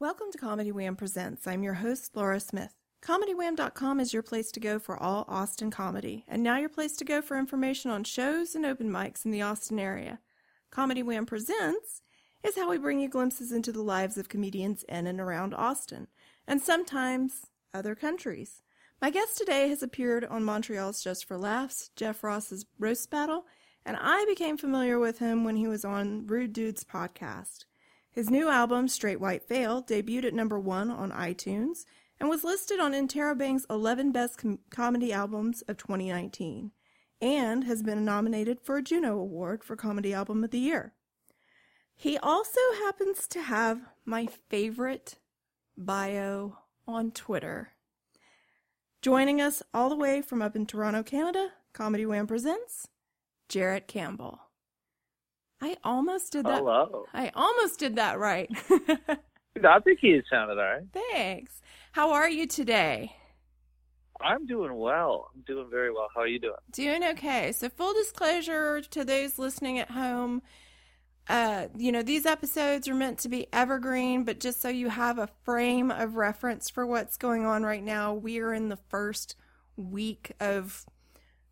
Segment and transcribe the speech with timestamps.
[0.00, 1.46] Welcome to Comedy Wham Presents.
[1.46, 2.72] I'm your host, Laura Smith.
[3.02, 7.04] ComedyWham.com is your place to go for all Austin comedy, and now your place to
[7.04, 10.18] go for information on shows and open mics in the Austin area.
[10.70, 12.00] Comedy Wham Presents
[12.42, 16.06] is how we bring you glimpses into the lives of comedians in and around Austin,
[16.48, 18.62] and sometimes other countries.
[19.02, 23.44] My guest today has appeared on Montreal's Just for Laughs, Jeff Ross's Roast Battle,
[23.84, 27.66] and I became familiar with him when he was on Rude Dudes podcast.
[28.12, 31.84] His new album, Straight White Fail, debuted at number one on iTunes
[32.18, 36.72] and was listed on Interrobang's 11 Best Com- Comedy Albums of 2019
[37.22, 40.92] and has been nominated for a Juno Award for Comedy Album of the Year.
[41.94, 45.16] He also happens to have my favorite
[45.76, 47.72] bio on Twitter.
[49.02, 52.88] Joining us all the way from up in Toronto, Canada, Comedy Wham presents
[53.48, 54.40] Jarrett Campbell.
[55.60, 56.58] I almost did that.
[56.58, 57.04] Hello.
[57.12, 58.50] I almost did that right.
[58.70, 60.82] I think he sounded all right.
[60.92, 61.60] Thanks.
[61.92, 63.14] How are you today?
[64.22, 65.30] I'm doing well.
[65.34, 66.08] I'm doing very well.
[66.14, 66.54] How are you doing?
[66.70, 67.52] Doing okay.
[67.52, 70.42] So, full disclosure to those listening at home,
[71.28, 75.18] uh, you know, these episodes are meant to be evergreen, but just so you have
[75.18, 79.36] a frame of reference for what's going on right now, we are in the first
[79.76, 80.84] week of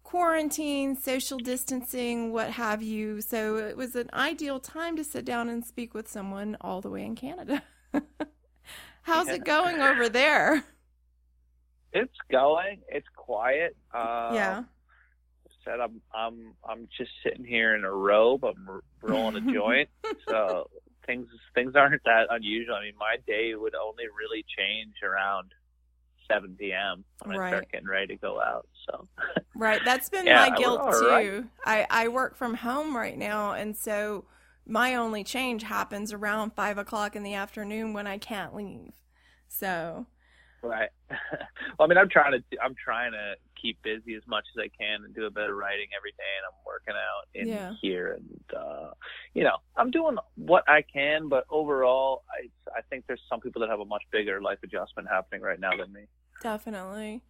[0.08, 3.20] quarantine, social distancing, what have you.
[3.20, 6.88] So, it was an ideal time to sit down and speak with someone all the
[6.88, 7.62] way in Canada.
[9.02, 10.64] How's it going over there?
[11.92, 12.78] It's going.
[12.88, 13.76] It's quiet.
[13.92, 14.62] Um, yeah.
[15.62, 18.44] Said I'm I'm I'm just sitting here in a robe.
[18.46, 19.90] I'm r- rolling a joint.
[20.28, 20.70] so
[21.06, 22.76] things things aren't that unusual.
[22.76, 25.52] I mean, my day would only really change around
[26.30, 27.04] 7 p.m.
[27.22, 27.46] when I Right.
[27.46, 28.66] start getting ready to go out.
[28.88, 29.08] So
[29.54, 29.84] Right.
[29.84, 31.08] That's been Yeah, my guilt too.
[31.08, 31.32] right.
[31.64, 34.24] I, I work from home right now and so
[34.66, 38.92] my only change happens around five o'clock in the afternoon when I can't leave.
[39.48, 40.06] So
[40.62, 40.88] Right.
[41.10, 41.18] well,
[41.80, 45.04] I mean, I'm trying to I'm trying to keep busy as much as I can
[45.04, 47.76] and do a bit of writing every day, and I'm working out in Yeah.
[47.80, 48.90] here, and uh,
[49.34, 53.60] you know, I'm doing what I can, but overall, I I think there's some people
[53.60, 56.06] that have a much bigger life adjustment happening right now than me.
[56.40, 57.22] Definitely.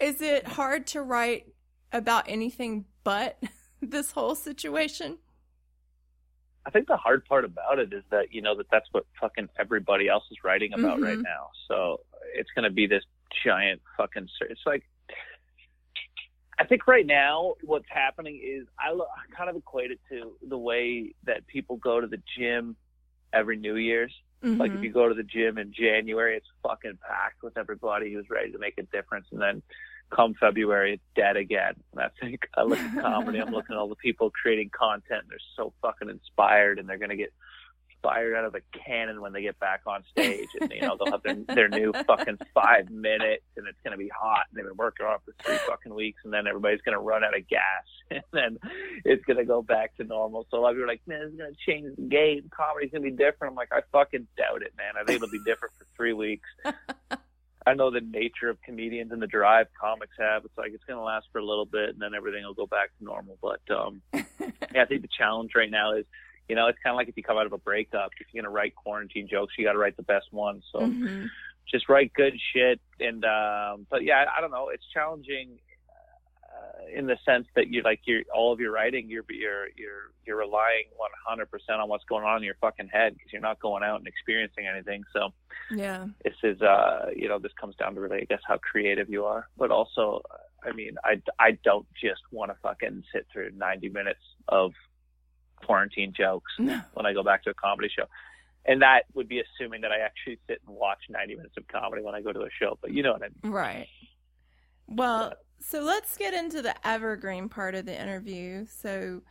[0.00, 1.46] Is it hard to write
[1.92, 3.38] about anything but
[3.80, 5.18] this whole situation?
[6.66, 9.48] I think the hard part about it is that you know that that's what fucking
[9.58, 11.22] everybody else is writing about right Mhm.
[11.22, 11.50] now.
[11.68, 12.00] So
[12.34, 13.04] it's going to be this
[13.44, 14.28] giant fucking.
[14.50, 14.82] It's like
[16.58, 20.36] I think right now what's happening is I, lo- I kind of equate it to
[20.48, 22.76] the way that people go to the gym
[23.32, 24.12] every New Year's.
[24.42, 24.84] Like if Mhm.
[24.84, 28.58] you go to the gym in January, it's fucking packed with everybody who's ready to
[28.58, 29.62] make a difference, and then
[30.10, 31.74] come February, it's dead again.
[31.92, 35.22] And I think I look at comedy, I'm looking at all the people creating content,
[35.22, 37.32] and they're so fucking inspired, and they're gonna get
[38.02, 41.12] fired out of a cannon when they get back on stage, and you know they'll
[41.12, 44.76] have their, their new fucking five minutes, and it's gonna be hot, and they've been
[44.76, 47.62] working on it for three fucking weeks, and then everybody's gonna run out of gas,
[48.10, 48.58] and then
[49.04, 50.46] it's gonna go back to normal.
[50.50, 52.50] So a lot of people are like, man, it's gonna change the game.
[52.56, 53.52] Comedy's gonna be different.
[53.52, 54.94] I'm like, I fucking doubt it, man.
[55.00, 56.48] I think it'll be different for three weeks.
[57.66, 60.44] I know the nature of comedians and the drive comics have.
[60.44, 62.66] It's like it's going to last for a little bit and then everything will go
[62.66, 63.38] back to normal.
[63.42, 66.04] But um, yeah, I think the challenge right now is,
[66.48, 68.10] you know, it's kind of like if you come out of a breakup.
[68.20, 70.64] If you're going to write quarantine jokes, you got to write the best ones.
[70.72, 71.28] So Mhm.
[71.70, 72.80] just write good shit.
[73.00, 74.68] And um, but yeah, I, I don't know.
[74.68, 75.58] It's challenging
[76.44, 80.12] uh, in the sense that you're like you're all of your writing, you're you're you're
[80.26, 80.84] you're relying
[81.28, 84.06] 100% on what's going on in your fucking head because you're not going out and
[84.06, 85.02] experiencing anything.
[85.12, 85.30] So
[85.70, 86.06] Yeah.
[86.24, 89.24] this is uh you know this comes down to really I guess how creative you
[89.26, 90.22] are but also
[90.64, 94.72] I mean I I don't just want to fucking sit through 90 minutes of
[95.64, 96.80] quarantine jokes No.
[96.94, 98.04] when I go back to a comedy show
[98.64, 102.02] and that would be assuming that I actually sit and watch 90 minutes of comedy
[102.02, 103.86] when I go to a show but you know what I mean Right.
[104.88, 108.66] Well, so let's get into the evergreen part of the interview.
[108.66, 109.22] So,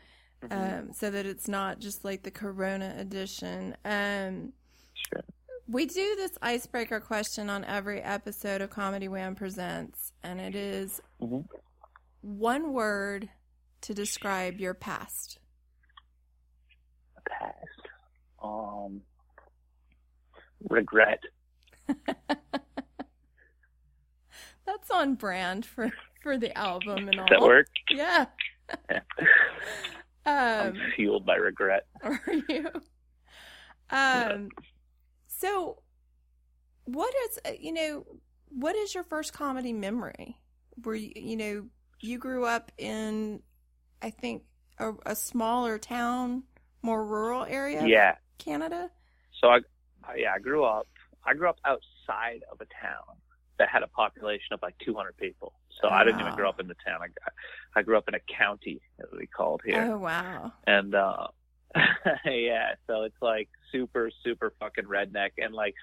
[0.51, 3.75] um, so that it's not just like the Corona edition.
[3.85, 4.51] Um,
[4.93, 5.23] sure
[5.67, 11.01] we do this icebreaker question on every episode of Comedy Wham Presents, and it is
[11.21, 11.47] Mhm.
[12.21, 13.29] one word
[13.81, 15.39] to describe your past.
[17.29, 17.87] Past
[18.43, 19.01] um
[20.69, 21.19] regret
[24.65, 25.91] That's on brand for
[26.23, 27.27] for the album and all.
[27.27, 28.25] does that work Yeah.
[30.25, 32.19] I'm um, fueled by regret are
[32.49, 32.67] you?
[33.91, 34.49] Um,
[35.27, 35.83] so
[36.85, 38.05] what is uh, you know
[38.49, 40.37] what is your first comedy memory?
[40.83, 41.65] Were you you know
[42.01, 43.41] you grew up in
[44.01, 44.43] I think
[44.79, 46.43] a, a smaller town,
[46.85, 48.89] more rural area, yeah Canada.
[49.41, 49.59] so I,
[50.15, 50.87] yeah, I grew up
[51.25, 53.17] I grew up outside of a town
[53.57, 55.53] that had a population of like 200 people.
[55.81, 55.95] So wow.
[55.95, 56.99] I didn't even grow up in the town.
[57.01, 59.89] I, I grew up in a county, as we called here.
[59.91, 60.53] Oh wow!
[60.65, 61.27] And uh,
[62.25, 65.75] yeah, so it's like super, super fucking redneck, and like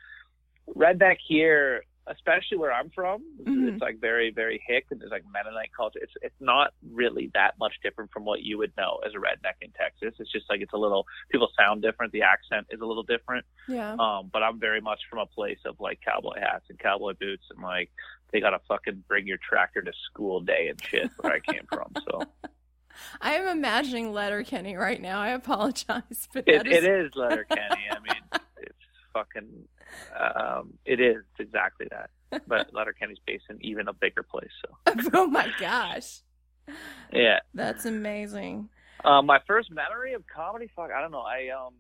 [0.75, 3.69] redneck here especially where I'm from, mm-hmm.
[3.69, 6.01] it's like very, very hick and there's like Mennonite culture.
[6.03, 9.55] It's it's not really that much different from what you would know as a redneck
[9.61, 10.15] in Texas.
[10.19, 12.13] It's just like it's a little people sound different.
[12.13, 13.45] The accent is a little different.
[13.69, 13.93] Yeah.
[13.93, 17.45] Um, but I'm very much from a place of like cowboy hats and cowboy boots
[17.51, 17.91] and like
[18.33, 21.93] they gotta fucking bring your tractor to school day and shit where I came from.
[22.11, 22.23] So.
[23.21, 25.21] I am imagining Letterkenny right now.
[25.21, 26.73] I apologize, but it, is...
[26.73, 27.89] it is Letterkenny.
[27.91, 28.23] I mean,
[28.59, 28.77] it's
[29.13, 29.69] fucking
[30.19, 32.11] um, it is exactly that.
[32.47, 34.51] But Letterkenny's based in even a bigger place.
[34.65, 34.95] So.
[35.15, 36.21] oh my gosh.
[37.13, 37.41] Yeah.
[37.55, 38.69] That's amazing.
[39.05, 41.23] Um, my first memory of comedy, fuck, I don't know.
[41.23, 41.75] I um,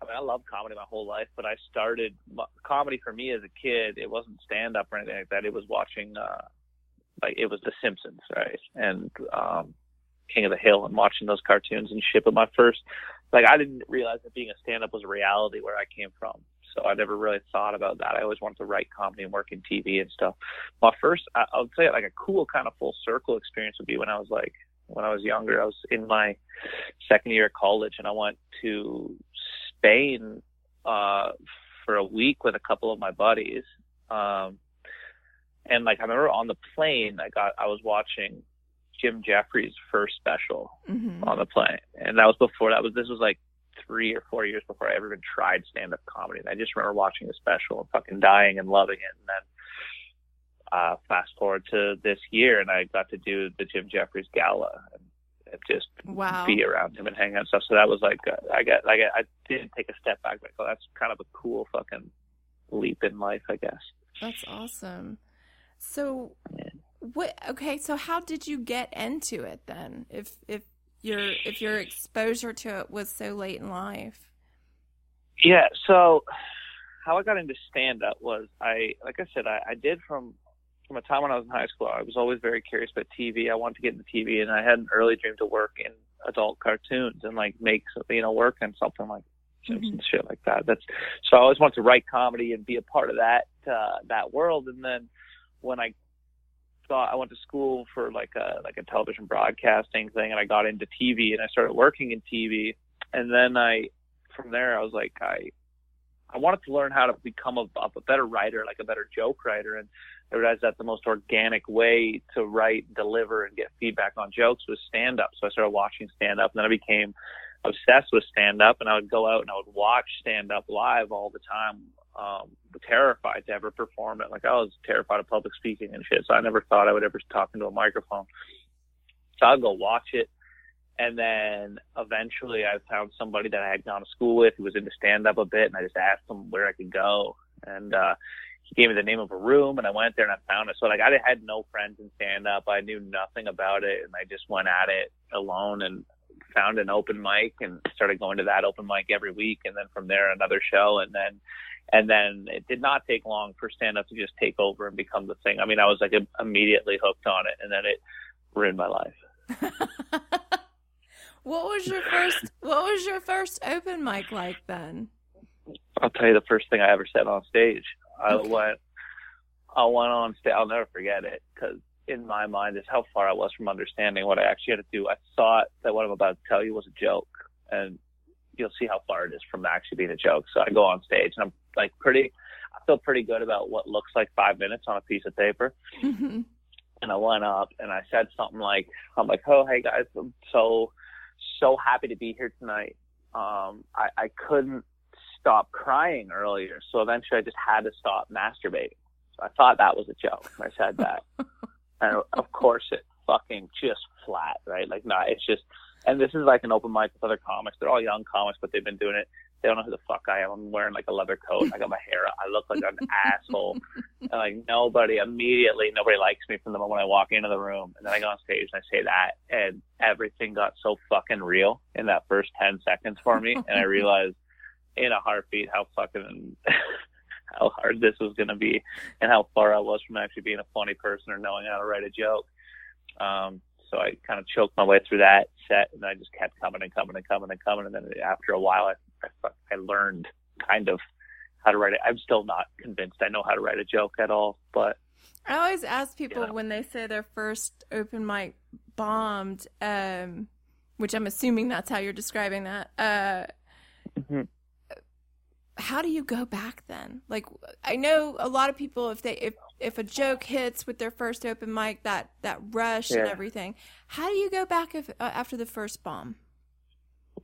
[0.00, 2.14] I mean, I love comedy my whole life, but I started
[2.62, 3.98] comedy for me as a kid.
[3.98, 5.44] It wasn't stand up or anything like that.
[5.44, 6.42] It was watching, uh,
[7.22, 8.60] like it was The Simpsons, right?
[8.74, 9.74] And um,
[10.32, 12.24] King of the Hill and watching those cartoons and shit.
[12.24, 12.78] But my first,
[13.32, 16.10] like, I didn't realize that being a stand up was a reality where I came
[16.18, 16.40] from
[16.74, 18.16] so I never really thought about that.
[18.16, 20.34] I always wanted to write comedy and work in TV and stuff.
[20.82, 23.86] My first, I, I would say, like a cool kind of full circle experience would
[23.86, 24.52] be when I was like,
[24.86, 25.62] when I was younger.
[25.62, 26.36] I was in my
[27.08, 29.14] second year of college, and I went to
[29.76, 30.42] Spain
[30.84, 31.32] uh,
[31.84, 33.64] for a week with a couple of my buddies.
[34.10, 34.58] Um,
[35.66, 38.42] and like I remember on the plane, I got I was watching
[39.00, 41.24] Jim Jeffries' first special mm-hmm.
[41.24, 43.38] on the plane, and that was before that was this was like
[43.88, 46.38] three or four years before I ever even tried stand up comedy.
[46.38, 49.16] And I just remember watching the special and fucking dying and loving it.
[49.18, 53.88] And then uh, fast forward to this year, and I got to do the Jim
[53.90, 55.02] Jeffries Gala and,
[55.52, 56.46] and just wow.
[56.46, 57.62] be around him and hang out and stuff.
[57.68, 60.38] So that was like, uh, I got like I, I did take a step back,
[60.58, 62.10] oh, that's kind of a cool fucking
[62.70, 63.80] leap in life, I guess.
[64.20, 65.18] That's awesome.
[65.78, 66.70] So, yeah.
[67.00, 67.38] what?
[67.48, 70.06] Okay, so how did you get into it then?
[70.10, 70.62] If if
[71.02, 74.18] your if your exposure to it was so late in life?
[75.42, 76.24] Yeah, so
[77.04, 80.34] how I got into stand up was I like I said, I, I did from
[80.86, 83.06] from a time when I was in high school, I was always very curious about
[83.18, 83.50] TV.
[83.50, 85.92] I wanted to get into TV and I had an early dream to work in
[86.26, 89.22] adult cartoons and like make you know, work on something like
[89.66, 90.16] Simpsons mm-hmm.
[90.16, 90.66] shit like that.
[90.66, 90.82] That's
[91.30, 94.32] so I always wanted to write comedy and be a part of that uh that
[94.32, 95.08] world and then
[95.60, 95.94] when I
[96.88, 100.44] thought I went to school for like a like a television broadcasting thing, and I
[100.44, 102.76] got into TV, and I started working in TV,
[103.12, 103.88] and then I
[104.34, 105.50] from there I was like I
[106.30, 109.44] I wanted to learn how to become a, a better writer, like a better joke
[109.44, 109.88] writer, and
[110.32, 114.64] I realized that the most organic way to write, deliver, and get feedback on jokes
[114.68, 115.30] was stand up.
[115.40, 117.14] So I started watching stand up, and then I became
[117.64, 120.64] obsessed with stand up, and I would go out and I would watch stand up
[120.68, 121.80] live all the time
[122.18, 122.50] um,
[122.88, 124.30] terrified to ever perform it.
[124.30, 126.24] Like I was terrified of public speaking and shit.
[126.26, 128.24] So I never thought I would ever talk into a microphone.
[129.38, 130.28] So I'd go watch it.
[130.98, 134.74] And then eventually I found somebody that I had gone to school with who was
[134.74, 135.66] into stand up a bit.
[135.66, 137.36] And I just asked him where I could go.
[137.64, 138.14] And, uh,
[138.64, 140.68] he gave me the name of a room and I went there and I found
[140.68, 140.76] it.
[140.78, 142.64] So like I had no friends in stand up.
[142.68, 146.04] I knew nothing about it and I just went at it alone and
[146.54, 149.60] found an open mic and started going to that open mic every week.
[149.64, 150.98] And then from there another show.
[150.98, 151.40] And then
[151.92, 154.96] and then it did not take long for stand up to just take over and
[154.96, 155.58] become the thing.
[155.60, 158.00] I mean, I was like immediately hooked on it, and then it
[158.54, 159.14] ruined my life.
[161.42, 162.50] what was your first?
[162.60, 165.08] What was your first open mic like then?
[166.00, 167.84] I'll tell you the first thing I ever said on stage.
[168.22, 168.48] I okay.
[168.48, 168.78] went,
[169.74, 170.52] I went on stage.
[170.54, 174.26] I'll never forget it because in my mind is how far I was from understanding
[174.26, 175.08] what I actually had to do.
[175.08, 177.28] I thought that what I'm about to tell you was a joke,
[177.70, 177.98] and
[178.58, 180.44] you'll see how far it is from actually being a joke.
[180.52, 182.32] So I go on stage and I'm like pretty,
[182.74, 185.72] I feel pretty good about what looks like five minutes on a piece of paper.
[186.02, 186.40] Mm-hmm.
[187.00, 190.34] And I went up and I said something like, I'm like, oh, hey guys, I'm
[190.52, 190.92] so,
[191.60, 192.96] so happy to be here tonight.
[193.34, 194.84] Um, I, I couldn't
[195.40, 196.80] stop crying earlier.
[196.90, 198.96] So eventually I just had to stop masturbating.
[199.36, 200.50] So I thought that was a joke.
[200.60, 201.22] I said that.
[202.00, 204.88] and of course it fucking just flat, right?
[204.88, 205.62] Like, nah, it's just,
[206.06, 207.76] and this is like an open mic with other comics.
[207.78, 209.28] They're all young comics, but they've been doing it.
[209.60, 210.50] They don't know who the fuck I am.
[210.50, 211.70] I'm wearing like a leather coat.
[211.74, 212.26] I got my hair.
[212.26, 212.34] Up.
[212.38, 213.78] I look like an asshole.
[214.20, 217.94] And like nobody immediately, nobody likes me from the moment I walk into the room.
[217.98, 221.42] And then I go on stage and I say that, and everything got so fucking
[221.42, 223.54] real in that first ten seconds for me.
[223.54, 224.36] And I realized
[224.96, 226.56] in a heartbeat how fucking
[227.58, 228.82] how hard this was going to be,
[229.20, 231.84] and how far I was from actually being a funny person or knowing how to
[231.84, 232.46] write a joke.
[233.20, 233.60] Um,
[233.90, 236.82] so I kind of choked my way through that set, and I just kept coming
[236.82, 237.86] and coming and coming and coming.
[237.86, 238.94] And then after a while, I
[239.24, 240.28] I, I learned
[240.68, 241.00] kind of
[241.64, 242.00] how to write it.
[242.04, 244.96] I'm still not convinced I know how to write a joke at all, but
[245.46, 246.50] I always ask people Yeah.
[246.50, 248.54] when they say their first open mic
[248.96, 250.48] bombed, um,
[250.98, 252.90] which I'm assuming that's how you're describing that.
[252.98, 253.46] Uh,
[254.20, 254.48] Mhm.
[255.76, 257.22] how do you go back then?
[257.28, 257.46] Like,
[257.84, 261.10] I know a lot of people if they if if a joke hits with their
[261.12, 263.76] first open mic, that that rush and everything.
[264.08, 266.34] How do you go back if, uh, after the first bomb?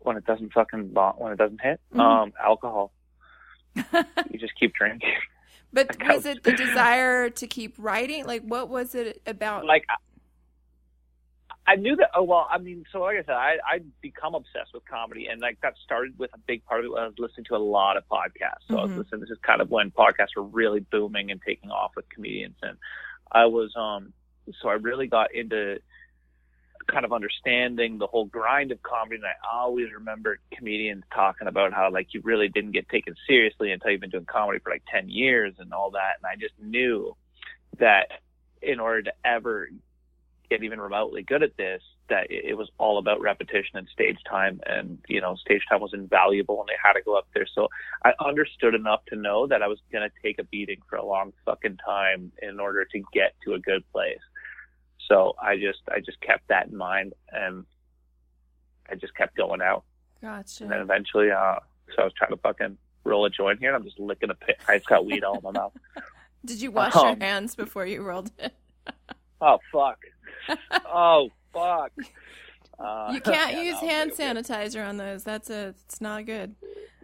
[0.04, 2.00] When it doesn't fucking when it doesn't hit, Mhm.
[2.00, 2.92] um, alcohol.
[4.30, 5.14] You just keep drinking.
[5.72, 8.26] But was it the desire to keep writing?
[8.26, 9.64] Like, what was it about?
[9.64, 9.96] like I-
[11.66, 12.10] I knew that.
[12.14, 15.40] Oh well, I mean, so like I said, I I become obsessed with comedy, and
[15.40, 16.92] like that started with a big part of it.
[16.92, 18.68] When I was listening to a lot of podcasts.
[18.68, 18.98] So I was Mhm.
[18.98, 19.20] listening.
[19.22, 22.76] This is kind of when podcasts were really booming and taking off with comedians, and
[23.32, 24.12] I was um.
[24.60, 25.78] So I really got into
[26.86, 31.72] kind of understanding the whole grind of comedy, and I always remember comedians talking about
[31.72, 34.82] how like you really didn't get taken seriously until you've been doing comedy for like
[34.90, 37.16] ten years and all that, and I just knew
[37.78, 38.08] that
[38.62, 39.68] in order to ever
[40.50, 44.18] get even remotely good at this, that it, it was all about repetition and stage
[44.28, 47.46] time, and you know, stage time was invaluable, and they had to go up there.
[47.54, 47.68] So
[48.04, 51.04] I understood enough to know that I was going to take a beating for a
[51.04, 54.18] long fucking time in order to get to a good place.
[55.08, 57.64] So I just, I just kept that in mind, and
[58.90, 59.84] I just kept going out,
[60.22, 60.64] Gotcha.
[60.64, 61.56] and then eventually, uh,
[61.94, 64.34] so I was trying to fucking roll a joint here, and I'm just licking a
[64.34, 64.58] pit.
[64.68, 65.72] I just got weed all in my mouth.
[66.44, 68.52] Did you wash your Um, hands before you rolled it?
[69.40, 69.98] Oh fuck.
[70.86, 71.92] oh fuck.
[72.76, 75.22] Uh, You can't yeah, use no, hand sanitizer on those.
[75.22, 75.74] That's a.
[75.86, 76.56] It's not good.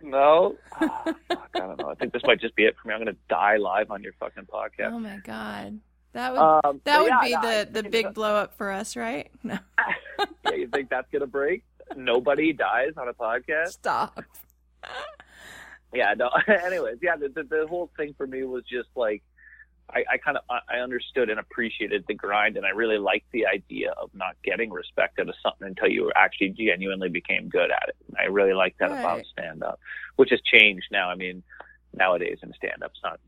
[0.02, 0.56] No.
[0.80, 1.88] Ah, fuck, I don't know.
[1.90, 2.94] I think this might just be it for me.
[2.94, 4.90] I'm gonna die live on your fucking podcast.
[4.90, 5.78] Oh my god,
[6.12, 8.70] that would Um, that would yeah, be no, the the big that- blow up for
[8.70, 9.30] us, right?
[9.42, 9.58] No,
[10.44, 11.64] yeah, you think that's gonna break?
[11.96, 13.68] Nobody dies on a podcast.
[13.68, 14.20] stop.
[15.92, 16.30] Yeah, no.
[16.64, 19.22] Anyways, yeah, the, the the whole thing for me was just like
[19.92, 23.46] I, I kind of I understood and appreciated the grind, and I really liked the
[23.46, 27.88] idea of not getting respect out of something until you actually genuinely became good at
[27.88, 27.96] it.
[28.16, 29.80] I really like that about stand up,
[30.14, 31.10] which has changed now.
[31.10, 31.42] I mean,
[31.92, 33.18] nowadays in stand up, it's not.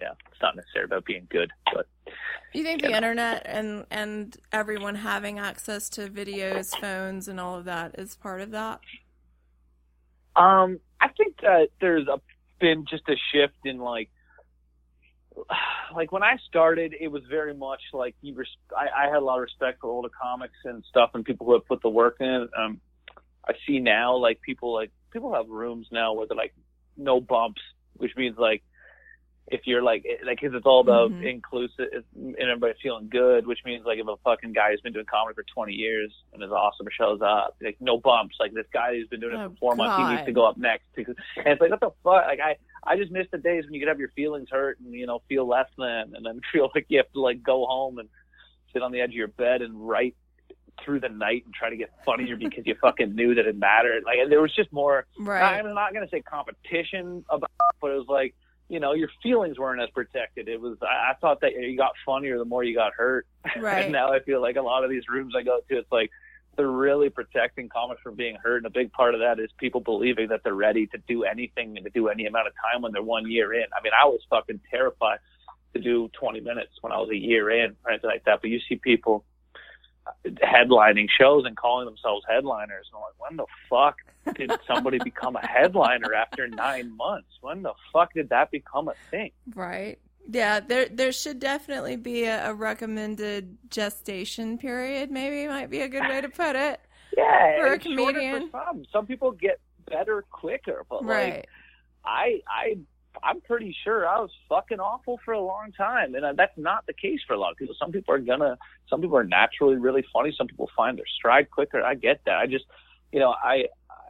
[0.00, 1.86] Yeah, it's not necessarily about being good, but
[2.52, 2.96] you think You the know.
[2.96, 8.40] internet and and everyone having access to videos, phones, and all of that is part
[8.40, 8.80] of that?
[10.36, 12.20] Um, I think that there's a,
[12.60, 14.10] been just a shift in like,
[15.94, 18.34] like when I started, it was very much like you.
[18.34, 21.46] Res- I, I had a lot of respect for older comics and stuff, and people
[21.46, 22.48] who have put the work in.
[22.56, 22.80] Um,
[23.48, 26.54] I see now like people like people have rooms now where they're like
[26.96, 27.62] no bumps,
[27.94, 28.62] which means like
[29.50, 31.24] if you're like it- like 'cause it's all about Mhm.
[31.24, 35.06] inclusive and everybody feeling good, which means like if a fucking guy who's been doing
[35.06, 38.94] comedy for 20 years and is awesome shows up, like no bumps, like this guy
[38.94, 40.86] who's been doing it Oh, for four months, he needs to go up next.
[40.94, 42.26] Because, and it's like what the fuck?
[42.26, 44.92] Like I I just miss the days when you could have your feelings hurt and
[44.92, 47.98] you know feel less than, and then feel like you have to like go home
[47.98, 48.08] and
[48.72, 50.14] sit on the edge of your bed and write
[50.84, 54.04] through the night and try to get funnier because you fucking knew that it mattered.
[54.04, 55.58] Like there was just more Right.
[55.58, 58.34] I'm not going to say competition about, it, but it was like,
[58.68, 60.48] you know, your feelings weren't as protected.
[60.48, 63.26] It was, I, I thought that you got funnier the more you got hurt.
[63.58, 63.84] Right.
[63.84, 66.10] and now I feel like a lot of these rooms I go to, it's like
[66.56, 68.58] they're really protecting comics from being hurt.
[68.58, 71.76] And a big part of that is people believing that they're ready to do anything
[71.76, 73.64] and to do any amount of time when they're one year in.
[73.76, 75.20] I mean, I was fucking terrified
[75.74, 78.40] to do 20 minutes when I was a year in or anything like that.
[78.42, 79.24] But you see people
[80.26, 82.86] headlining shows and calling themselves headliners.
[82.92, 83.96] And I'm like, when the fuck
[84.36, 87.30] did somebody become a headliner after nine months?
[87.40, 89.30] When the fuck did that become a thing?
[89.54, 89.98] Right.
[90.30, 95.10] Yeah, there there should definitely be a, a recommended gestation period.
[95.10, 96.80] Maybe might be a good way to put it.
[97.16, 98.50] Yeah, For a comedian.
[98.50, 99.58] For some, some people get
[99.90, 101.48] better quicker, but like
[102.04, 102.76] I, I,
[103.22, 106.86] I'm pretty sure I was fucking awful for a long time, and uh, that's not
[106.86, 107.74] the case for a lot of people.
[107.78, 108.58] Some people are gonna,
[108.88, 110.34] some people are naturally really funny.
[110.36, 111.82] Some people find their stride quicker.
[111.82, 112.36] I get that.
[112.38, 112.64] I just,
[113.12, 113.64] you know, I,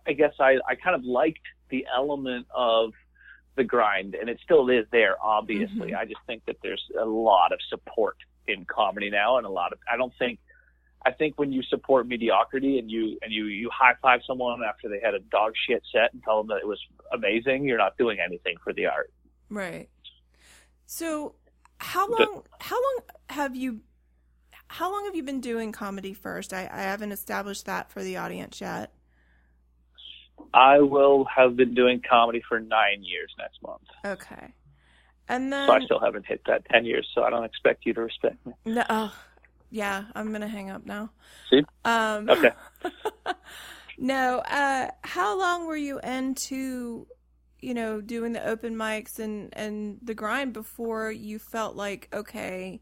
[0.07, 2.93] I guess I, I kind of liked the element of
[3.57, 5.91] the grind, and it still is there, obviously.
[5.91, 5.99] Mhm.
[5.99, 9.73] I just think that there's a lot of support in comedy now, and a lot
[9.73, 10.39] of, I don't think.
[11.07, 14.89] I think when you support mediocrity and you and you you high five someone after
[14.89, 16.81] they had a dog shit set and tell them that it was
[17.13, 19.13] amazing, you're not doing anything for the art.
[19.49, 19.89] Right.
[20.87, 21.35] So,
[21.79, 22.99] how long how long
[23.31, 23.81] have you
[24.69, 26.53] how long have you been doing comedy first?
[26.53, 28.93] I, I haven't established that for the audience yet.
[30.55, 34.55] I will have been doing comedy for nine years next month, Okay.
[35.29, 37.07] And then so I still haven't hit that ten years.
[37.15, 38.53] So I don't expect you to respect me.
[38.65, 39.15] no, oh,
[39.71, 41.11] yeah, I'm gonna hang up now.
[41.51, 41.63] See?
[41.85, 42.51] Um, Okay.
[43.99, 44.39] no.
[44.39, 47.07] Uh, how long were you into
[47.61, 52.81] you know, doing the open mics and and the grind before you felt like, okay,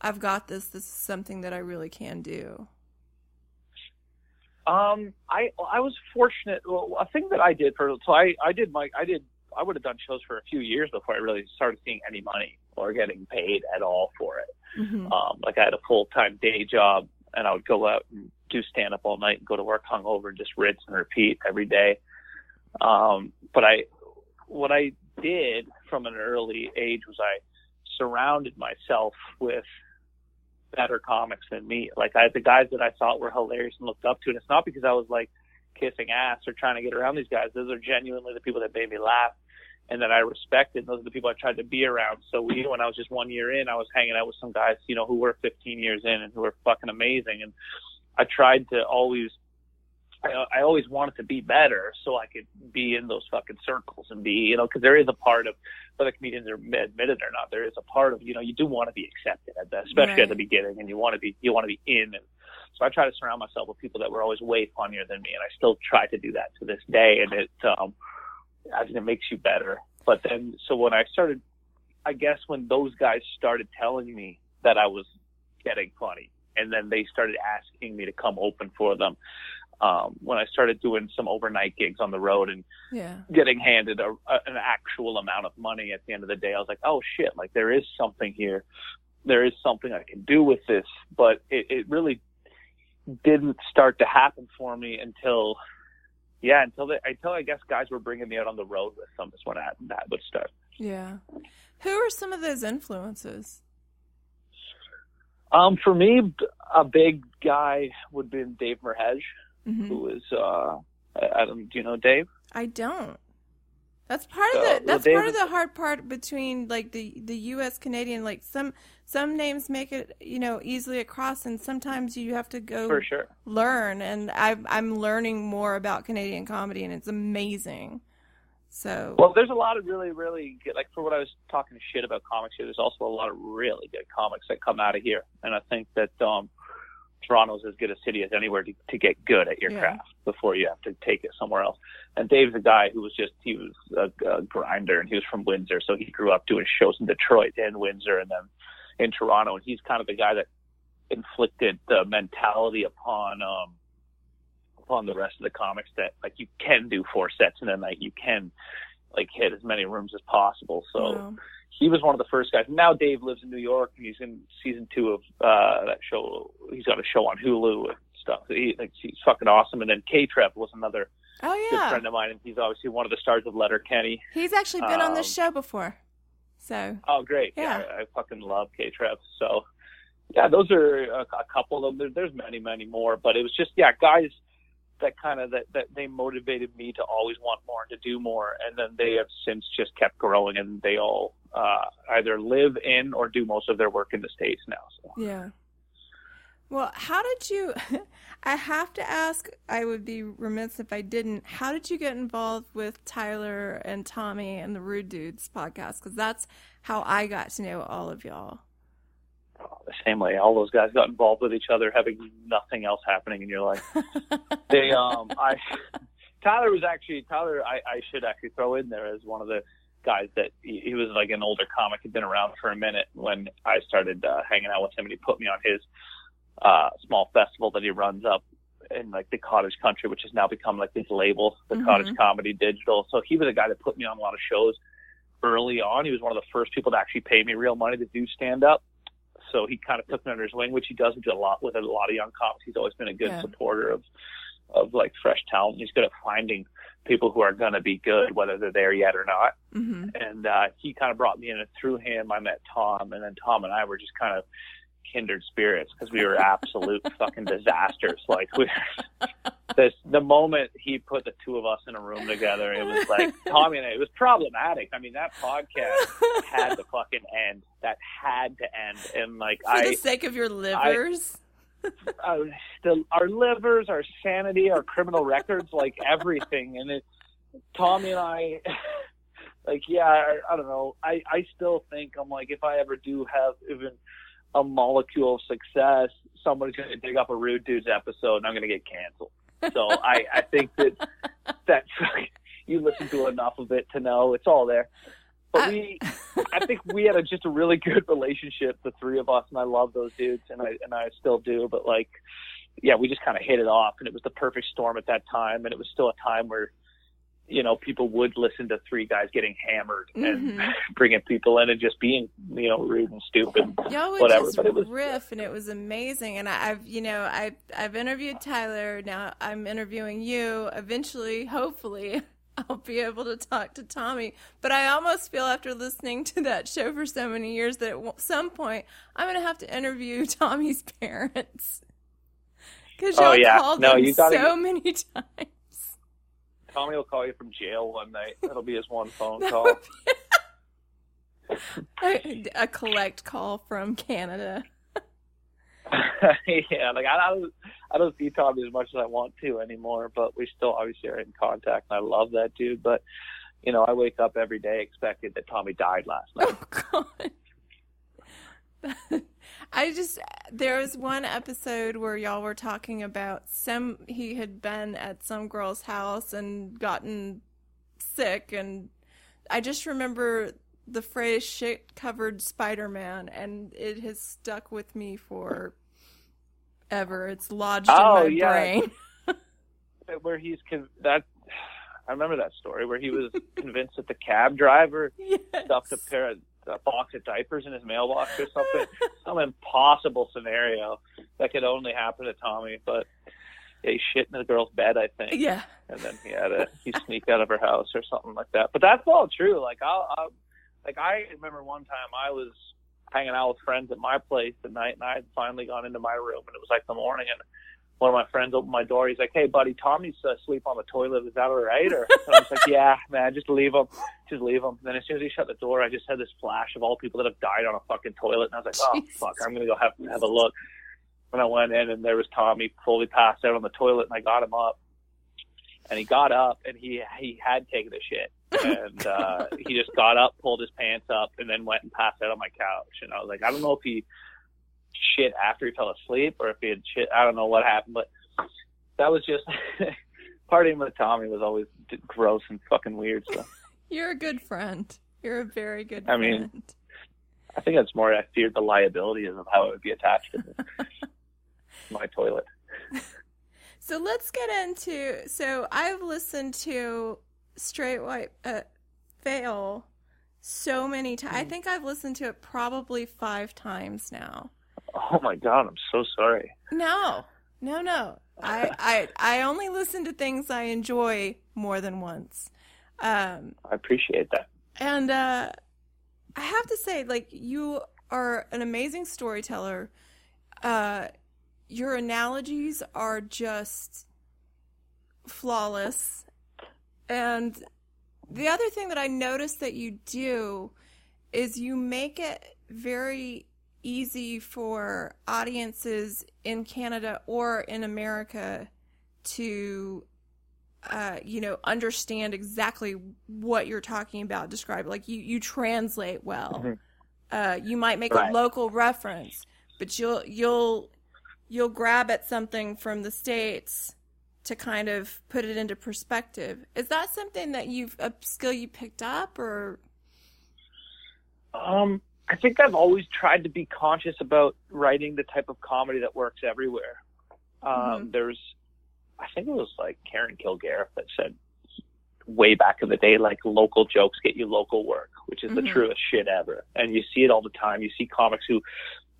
[0.00, 0.66] I've got this.
[0.66, 2.68] This is something that I really can do.
[4.66, 6.62] Um, I I was fortunate.
[6.66, 9.24] Well, a thing that I did for so I I did my I did
[9.58, 12.20] I would have done shows for a few years before I really started seeing any
[12.20, 14.46] money or getting paid at all for it.
[14.78, 15.12] Mm-hmm.
[15.12, 18.30] Um, like I had a full time day job, and I would go out and
[18.50, 21.38] do stand up all night and go to work hungover and just rinse and repeat
[21.46, 21.98] every day.
[22.80, 23.84] Um, but I,
[24.46, 27.38] what I did from an early age was I
[27.98, 29.64] surrounded myself with
[30.74, 31.90] better comics than me.
[31.96, 34.48] Like I the guys that I thought were hilarious and looked up to, and it's
[34.48, 35.30] not because I was like
[35.78, 37.48] kissing ass or trying to get around these guys.
[37.54, 39.32] Those are genuinely the people that made me laugh
[39.92, 40.86] and that I respected.
[40.86, 42.22] Those are the people I tried to be around.
[42.30, 44.50] So we, when I was just one year in, I was hanging out with some
[44.50, 47.42] guys, you know, who were 15 years in and who were fucking amazing.
[47.42, 47.52] And
[48.16, 49.30] I tried to always,
[50.24, 54.06] I, I always wanted to be better so I could be in those fucking circles
[54.08, 55.56] and be, you know, because there is a part of
[55.98, 58.64] whether comedians are admitted or not, there is a part of, you know, you do
[58.64, 60.20] want to be accepted at the, especially Right.
[60.20, 62.14] at the beginning, and you want to be, you want to be in.
[62.14, 62.24] And
[62.78, 65.30] so I try to surround myself with people that were always way funnier than me,
[65.34, 67.20] and I still try to do that to this day.
[67.20, 67.92] And it, um,
[68.74, 69.78] I think it makes you better.
[70.04, 71.40] But then, so when I started,
[72.04, 75.06] I guess when those guys started telling me that I was
[75.64, 79.16] getting funny, and then they started asking me to come open for them.
[79.80, 83.16] Um, when I started doing some overnight gigs on the road and Yeah.
[83.32, 86.54] getting handed a, a, an actual amount of money at the end of the day,
[86.54, 88.62] I was like, oh shit, like there is something here.
[89.24, 90.86] There is something I can do with this.
[91.16, 92.20] But it, it really
[93.24, 95.56] didn't start to happen for me until,
[96.42, 99.08] yeah, until they, until I guess guys were bringing me out on the road with
[99.16, 100.50] them is when I, that would start.
[100.78, 101.18] Yeah.
[101.80, 103.62] Who are some of those influences?
[105.52, 106.20] Um, for me,
[106.74, 109.20] a big guy would be Dave Merheje,
[109.64, 110.76] hmm who is, uh,
[111.14, 112.26] I don't, do you know Dave?
[112.52, 113.18] I don't.
[114.12, 117.14] That's part of So, the well, that's part of the hard part between like the
[117.24, 117.78] the U.S.
[117.78, 118.24] Canadian.
[118.24, 118.74] Like some
[119.06, 123.02] some names make it you know easily across, and sometimes you have to go For
[123.02, 123.28] sure.
[123.46, 124.02] learn.
[124.02, 128.02] And I I'm learning more about Canadian comedy, and it's amazing.
[128.68, 131.78] So Well, there's a lot of really, really good, like for what I was talking
[131.94, 134.94] shit about comics here, there's also a lot of really good comics that come out
[134.94, 135.22] of here.
[135.42, 136.50] And I think that, um,
[137.26, 139.80] Toronto's as good a city as anywhere to, to get good at your Yeah.
[139.80, 141.78] craft before you have to take it somewhere else.
[142.16, 145.24] And Dave's a guy who was just, he was a, a grinder and he was
[145.30, 145.80] from Windsor.
[145.86, 148.48] So he grew up doing shows in Detroit and Windsor and then
[148.98, 149.56] in Toronto.
[149.56, 150.46] And he's kind of the guy that
[151.10, 153.74] inflicted the mentality upon, um,
[154.78, 157.76] upon the rest of the comics that like you can do four sets in a
[157.76, 157.98] night.
[158.00, 158.50] You can
[159.14, 160.84] like hit as many rooms as possible.
[160.92, 161.34] So wow.
[161.78, 162.64] He was one of the first guys.
[162.68, 166.52] Now Dave lives in New York and he's in season two of uh that show.
[166.72, 168.42] He's got a show on Hulu and stuff.
[168.48, 169.80] He like he's fucking awesome.
[169.80, 171.08] And then K Trev was another
[171.42, 174.20] oh good friend of mine, and he's obviously one of the stars of Letterkenny.
[174.34, 175.96] he's actually been on this Um, show before.
[176.58, 177.54] So Oh, great!
[177.56, 177.82] Yeah.
[177.90, 179.18] I, I fucking love K Trev.
[179.38, 179.64] So
[180.34, 181.98] yeah, those are a, a couple of them.
[181.98, 184.30] There, there's many, many more, but it was just yeah, guys
[185.00, 188.20] that kind of that that they motivated me to always want more and to do
[188.20, 192.76] more, and then they have since just kept growing, and they all uh, either live
[192.84, 194.76] in or do most of their work in the states now.
[195.02, 195.12] So.
[195.16, 195.48] Yeah.
[196.72, 197.74] Well, how did you?
[198.44, 199.48] I have to ask.
[199.68, 201.44] I would be remiss if I didn't.
[201.44, 205.98] How did you get involved with Tyler and Tommy and the Rude Dudes podcast?
[205.98, 206.46] Because that's
[206.80, 208.60] how I got to know all of y'all.
[209.60, 213.00] Oh, the same way all those guys got involved with each other, having nothing else
[213.06, 213.84] happening in your life.
[214.70, 215.56] they um I
[216.42, 219.62] Tyler was actually Tyler I, I should actually throw in there as one of the
[220.04, 223.06] guys that he, he was like an older comic had been around for a minute
[223.14, 225.80] when I started uh, hanging out with him and he put me on his
[226.60, 228.44] uh small festival that he runs up
[228.94, 231.84] in like the cottage country which has now become like his label the Mhm.
[231.84, 234.40] cottage comedy digital so he was a guy that put me on a lot of
[234.50, 234.74] shows
[235.42, 237.96] early on he was one of the first people to actually pay me real money
[237.96, 238.82] to do stand up
[239.50, 241.62] so he kind of took me under his wing, which he does do a lot
[241.62, 242.64] with a lot of young comics.
[242.64, 243.40] He's always been a good Yeah.
[243.42, 244.02] supporter of
[244.70, 245.76] of like fresh talent.
[245.76, 246.64] He's good at finding
[247.04, 249.54] people who are going to be good, whether they're there yet or not.
[249.72, 253.12] hmm And uh, he kind of brought me in, and through him, I met Tom,
[253.12, 254.44] and then Tom and I were just kind of
[255.12, 258.20] kindred spirits because we were absolute fucking disasters.
[258.28, 258.70] Like we,
[259.76, 263.08] this the moment he put the two of us in a room together, it was
[263.08, 263.90] like Tommy and I.
[263.90, 264.90] It was problematic.
[264.92, 267.62] I mean, that podcast had to fucking end.
[267.82, 268.98] That had to end.
[269.14, 271.36] And like For I, the sake of your livers.
[272.24, 272.38] uh,
[272.84, 276.78] the, our livers, our sanity, our criminal records, like everything.
[276.78, 277.04] And it,
[277.76, 278.60] Tommy and I,
[279.66, 280.96] like, yeah, I, I don't know.
[281.02, 283.92] I, I still think I'm like, if I ever do have even
[284.54, 286.10] a molecule of success,
[286.42, 289.30] somebody's going to dig up a Rude Dudes episode and I'm going to get canceled.
[289.72, 291.08] So I, I think that
[291.66, 291.84] that
[292.66, 294.88] you listen to enough of it to know it's all there.
[295.52, 295.98] But we,
[296.52, 299.58] I think we had a, just a really good relationship, the three of us, and
[299.58, 301.68] I love those dudes, and I and I still do.
[301.70, 302.08] But like,
[302.82, 305.06] yeah, we just kind of hit it off, and it was the perfect storm at
[305.06, 306.70] that time, and it was still a time where
[307.48, 310.72] you know, people would listen to three guys getting hammered and Mhm.
[310.94, 313.64] bringing people in and just being, you know, rude and stupid.
[313.90, 316.38] Y'all would Whatever, just but it was- riff, and it was amazing.
[316.38, 319.02] And I, I've, you know, I, I've interviewed Tyler.
[319.04, 320.70] Now I'm interviewing you.
[320.72, 322.22] Eventually, hopefully,
[322.58, 324.34] I'll be able to talk to Tommy.
[324.60, 328.20] But I almost feel after listening to that show for so many years that at
[328.20, 328.84] some point
[329.16, 331.82] I'm going to have to interview Tommy's parents
[332.96, 333.58] because Oh, y'all yeah.
[333.58, 335.96] called No, them so many times.
[336.72, 338.36] Tommy will call you from jail one night.
[338.42, 339.78] That'll be his one phone call.
[342.02, 344.64] be- a collect call from Canada.
[346.70, 347.52] yeah, like I don't,
[347.90, 351.10] I don't see Tommy as much as I want to anymore, but we still obviously
[351.10, 352.82] are in contact, and I love that dude.
[352.82, 353.02] But
[353.62, 356.56] you know, I wake up every day expecting that Tommy died last night.
[356.92, 357.06] Oh
[358.82, 359.22] God.
[359.72, 360.18] I just
[360.50, 365.48] there was one episode where y'all were talking about some he had been at some
[365.48, 367.42] girl's house and gotten
[367.98, 368.88] sick and
[369.48, 370.52] I just remember
[370.88, 375.74] the phrase shit covered Spider Man and it has stuck with me for
[376.92, 377.26] ever.
[377.28, 378.50] It's lodged Oh, in my yeah.
[378.52, 378.90] brain.
[380.22, 381.22] Where he's con- that,
[382.08, 385.40] I remember that story where he was convinced that the cab driver yes.
[385.64, 388.86] stuffed a pair of a box of diapers in his mailbox or something.
[389.24, 391.00] Some impossible scenario
[391.38, 393.06] that could only happen to Tommy, but
[393.82, 395.62] yeah, he shit in the girl's bed, I think, Yeah.
[395.88, 398.70] and then he had a he sneaked out of her house or something like that.
[398.72, 399.60] But that's all true.
[399.60, 400.32] Like I'll, I'll
[400.84, 402.52] like I remember one time I was
[403.12, 405.98] hanging out with friends at my place at night, and I had finally gone into
[405.98, 407.40] my room, and it was like the morning, and
[407.98, 409.08] one of my friends opened my door.
[409.08, 411.24] He's like, "Hey, buddy, Tommy's asleep on the toilet.
[411.26, 413.86] Is that all right?" Or and I was like, "Yeah, man, just leave him,
[414.28, 416.18] just leave him." And then as soon as he shut the door, I just had
[416.18, 418.66] this flash of all people that have died on a fucking toilet, and I was
[418.66, 419.16] like, "Oh Jesus.
[419.18, 420.52] fuck, I'm gonna go have have a look."
[421.30, 424.12] When I went in, and there was Tommy fully passed out on the toilet, and
[424.12, 424.78] I got him up,
[425.92, 428.32] and he got up, and he he had taken a shit.
[428.64, 432.22] and uh, he just got up, pulled his pants up, and then went and passed
[432.22, 432.88] out on my couch.
[433.02, 434.04] And I was like, I don't know if he
[435.16, 437.10] shit after he fell asleep or if he had shit.
[437.14, 438.08] I don't know what happened, but
[438.96, 439.44] that was just
[440.50, 441.66] partying with Tommy was always
[442.06, 443.24] gross and fucking weird.
[443.30, 443.44] So
[443.90, 444.86] You're a good friend.
[445.22, 446.62] You're a very good I mean-
[447.54, 450.86] I think that's more I feared the liabilities of how it would be attached to
[451.90, 452.46] my toilet.
[453.84, 455.28] So let's get into.
[455.28, 457.18] So I've listened to
[457.56, 458.60] Straight White uh,
[459.22, 459.84] Fail
[460.40, 461.34] so many times.
[461.34, 464.50] I think I've listened to it probably five times now.
[464.94, 466.52] Oh my god, I'm so sorry.
[466.70, 467.24] No,
[467.60, 468.20] no, no.
[468.40, 472.50] I I I only listen to things I enjoy more than once.
[473.00, 474.46] Um, I appreciate that.
[474.76, 475.50] and uh,
[476.36, 477.80] I have to say, like, you
[478.12, 479.90] are an amazing storyteller.
[480.62, 481.08] Uh,
[481.72, 484.06] your analogies are just
[485.26, 486.24] flawless.
[487.08, 487.62] And
[488.30, 490.70] the other thing that I noticed that you do
[491.32, 493.46] is you make it very
[493.82, 498.68] easy for audiences in Canada or in America
[499.24, 500.04] to
[500.90, 502.96] uh, you know, understand exactly
[503.28, 504.84] what you're talking about, describe.
[504.86, 506.60] Like you, you translate well.
[506.64, 506.78] Mhm.
[507.30, 508.30] Uh, you might make Right.
[508.30, 509.46] a local reference,
[509.78, 510.90] but you'll you'll
[511.52, 513.94] you'll grab at something from the states
[514.42, 516.64] to kind of put it into perspective.
[516.74, 519.78] Is that something that you've a skill you picked up, or
[521.52, 526.00] Um, I think I've always tried to be conscious about writing the type of comedy
[526.00, 527.02] that works everywhere.
[527.62, 528.40] Um, There's,
[529.18, 531.34] I think it was like Karen Kilgariff that said
[532.26, 535.60] way back in the day, like local jokes get you local work, which is the
[535.60, 535.72] Mhm.
[535.72, 536.64] truest shit ever.
[536.74, 537.82] And you see it all the time.
[537.82, 538.62] You see comics who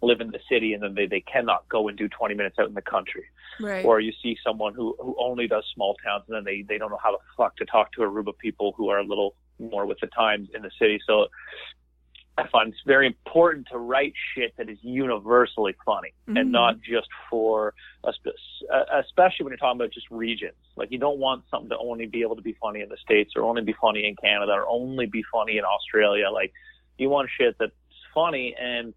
[0.03, 2.67] live in the city and then they, they cannot go and do 20 minutes out
[2.67, 3.25] in the country.
[3.61, 3.85] right?
[3.85, 6.91] Or you see someone who, who only does small towns and then they, they don't
[6.91, 9.35] know how the fuck to talk to a group of people who are a little
[9.61, 10.99] more with the times in the city.
[11.07, 11.27] So
[12.37, 16.41] I find it's very important to write shit that is universally funny Mhm.
[16.41, 20.57] and not just for, especially when you're talking about just regions.
[20.77, 23.33] Like you don't want something to only be able to be funny in the States
[23.37, 26.31] or only be funny in Canada or only be funny in Australia.
[26.31, 26.53] Like
[26.99, 27.73] you want shit that's
[28.15, 28.95] funny and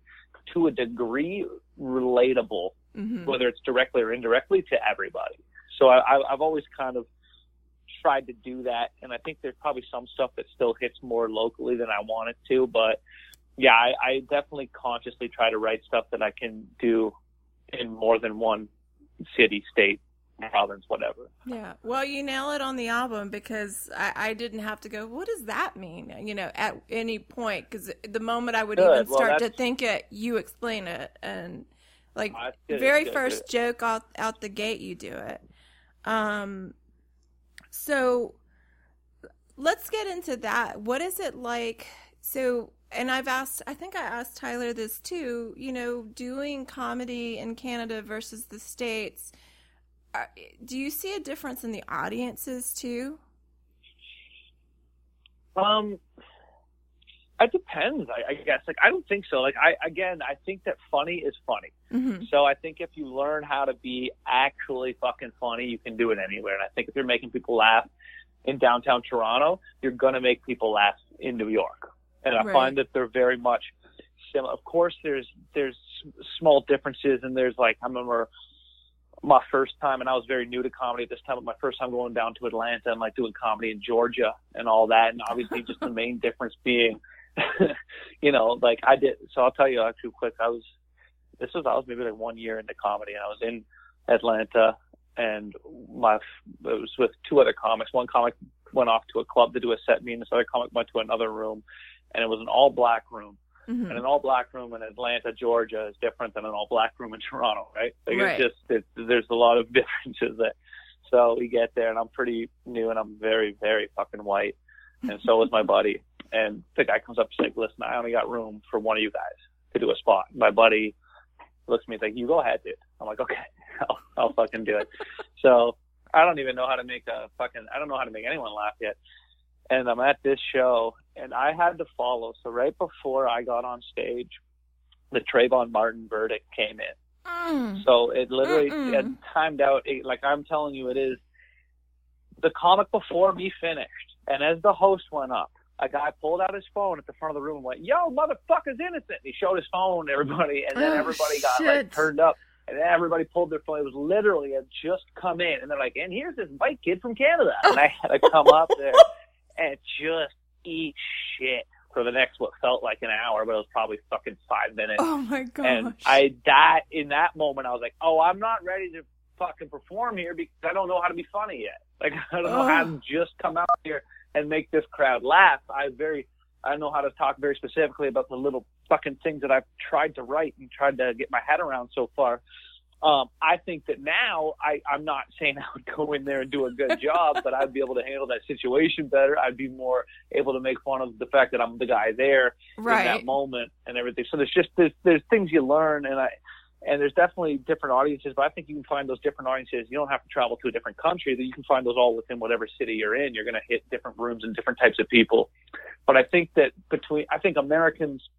[0.53, 1.45] to a degree
[1.79, 3.25] relatable Mhm.
[3.25, 5.35] whether it's directly or indirectly to everybody.
[5.77, 7.05] So I, I, I've always kind of
[8.01, 11.29] tried to do that, and I think there's probably some stuff that still hits more
[11.29, 12.67] locally than I want it to.
[12.67, 13.01] But
[13.57, 17.13] yeah, I, I definitely consciously try to write stuff that I can do
[17.73, 18.69] in more than one
[19.35, 19.99] city, state,
[20.49, 21.29] province, whatever.
[21.45, 21.73] Yeah.
[21.83, 25.27] Well, you nail it on the album because I, I didn't have to go, what
[25.27, 26.13] does that mean?
[26.25, 28.93] You know, at any point, because the moment I would Good.
[28.93, 31.17] even Well, start to think it, you explain it.
[31.23, 31.65] And
[32.15, 35.41] like, Oh, good, very good, first joke out, out the gate, you do it.
[36.05, 36.73] Um,
[37.69, 38.35] so
[39.57, 40.81] let's get into that.
[40.81, 41.87] What is it like?
[42.21, 47.37] So, and I've asked, I think I asked Tyler this too, you know, doing comedy
[47.37, 49.31] in Canada versus the States.
[50.15, 50.29] Are,
[50.63, 53.19] do you see a difference in the audiences too?
[55.57, 55.99] Um,
[57.41, 58.09] it depends.
[58.09, 58.61] I, I guess.
[58.65, 59.41] Like, I don't think so.
[59.41, 61.73] Like, I again, I think that funny is funny.
[61.91, 62.23] Mm-hmm.
[62.31, 66.11] So I think if you learn how to be actually fucking funny, you can do
[66.11, 66.53] it anywhere.
[66.55, 67.87] And I think if you're making people laugh
[68.45, 71.89] in downtown Toronto, you're gonna make people laugh in New York.
[72.23, 72.53] And I Right.
[72.53, 73.63] find that they're very much
[74.33, 74.53] similar.
[74.53, 75.77] Of course, there's there's
[76.39, 78.29] small differences, and there's like I remember
[79.25, 81.37] my first time, and I was very new to comedy at this time.
[81.37, 84.67] But my first time going down to Atlanta and like doing comedy in Georgia and
[84.67, 86.99] all that, and obviously just the main difference being,
[88.21, 89.15] you know, like I did.
[89.33, 90.35] So I'll tell you actually quick.
[90.39, 90.63] I was
[91.39, 93.65] this was I was maybe like one year into comedy, and I was in
[94.07, 94.77] Atlanta,
[95.17, 95.53] and
[95.93, 96.21] my it
[96.63, 97.93] was with two other comics.
[97.93, 98.35] One comic
[98.73, 100.89] went off to a club to do a set, me and this other comic went
[100.93, 101.63] to another room,
[102.13, 103.37] and it was an all black room.
[103.67, 103.85] Mm-hmm.
[103.89, 107.13] And an all black room in Atlanta, Georgia is different than an all black room
[107.13, 107.93] in Toronto, right?
[108.07, 108.39] Like Right.
[108.39, 110.53] it's just it's, there's a lot of differences there.
[111.11, 114.55] So we get there and I'm pretty new and I'm very, very fucking white.
[115.03, 116.01] And so is my buddy.
[116.31, 119.03] And the guy comes up and says, Listen, I only got room for one of
[119.03, 119.21] you guys
[119.73, 120.25] to do a spot.
[120.33, 120.95] My buddy
[121.67, 122.75] looks at me and like, You go ahead, dude.
[122.99, 123.35] I'm like, Okay,
[123.89, 124.89] I'll, I'll fucking do it.
[125.41, 125.75] So
[126.13, 128.25] I don't even know how to make a fucking I don't know how to make
[128.25, 128.97] anyone laugh yet.
[129.69, 132.33] And I'm at this show and I had to follow.
[132.43, 134.29] So right before I got on stage,
[135.11, 136.95] the Trayvon Martin verdict came in.
[137.25, 137.83] Mm.
[137.83, 138.93] So it literally Mm-mm.
[138.93, 139.83] it timed out.
[139.85, 141.17] It, like I'm telling you, it is
[142.41, 143.89] the comic before me finished,
[144.27, 147.35] and as the host went up, a guy pulled out his phone at the front
[147.35, 150.65] of the room and went, "Yo, motherfucker's innocent." And he showed his phone to everybody,
[150.69, 151.65] and then Oh, everybody got shit.
[151.67, 152.35] like turned up.
[152.67, 153.77] And then everybody pulled their phone.
[153.79, 156.99] It was literally had just come in, and they're like, "And here's this white kid
[157.01, 158.91] from Canada." And I had to come up there
[159.57, 160.33] and just
[160.65, 160.95] eat
[161.37, 164.75] shit for the next what felt like an hour, but it was probably fucking five
[164.75, 164.99] minutes.
[164.99, 165.65] Oh my gosh.
[165.65, 169.03] And I that in that moment I was like, oh, I'm not ready to
[169.39, 171.81] fucking perform here because I don't know how to be funny yet.
[172.01, 175.61] Like I don't know how to just come out here and make this crowd laugh.
[175.69, 176.27] I very
[176.63, 180.15] I know how to talk very specifically about the little fucking things that I've tried
[180.15, 182.41] to write and tried to get my head around so far.
[183.03, 186.51] Um, I think that now I, I'm not saying I would go in there and
[186.51, 189.37] do a good job, but I'd be able to handle that situation better.
[189.37, 192.55] I'd be more able to make fun of the fact that I'm the guy there
[193.01, 194.25] in that moment and everything.
[194.29, 196.29] So there's just there's there's things you learn and I
[196.87, 199.87] and there's definitely different audiences, but I think you can find those different audiences.
[199.89, 202.15] You don't have to travel to a different country; that you can find those all
[202.15, 203.33] within whatever city you're in.
[203.33, 205.49] You're going to hit different rooms and different types of people.
[206.05, 208.29] But I think that between I think Americans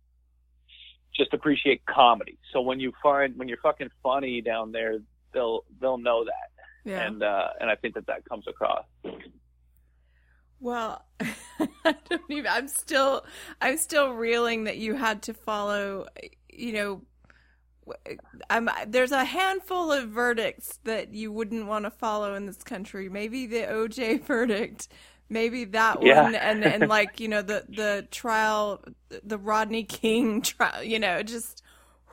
[1.16, 2.38] just appreciate comedy.
[2.52, 4.98] So when you find when you're fucking funny down there,
[5.32, 7.06] they'll they'll know that, yeah.
[7.06, 8.84] and uh, and I think that that comes across.
[10.60, 12.46] Well, I don't even.
[12.46, 13.24] I'm still.
[13.60, 16.06] I'm still reeling that you had to follow.
[16.48, 17.94] You know,
[18.48, 18.70] I'm.
[18.86, 23.08] There's a handful of verdicts that you wouldn't want to follow in this country.
[23.08, 24.88] Maybe the OJ verdict.
[25.28, 26.02] Maybe that Yeah.
[26.02, 28.84] one, and and like you know the the trial,
[29.24, 30.82] the Rodney King trial.
[30.84, 31.62] You know, just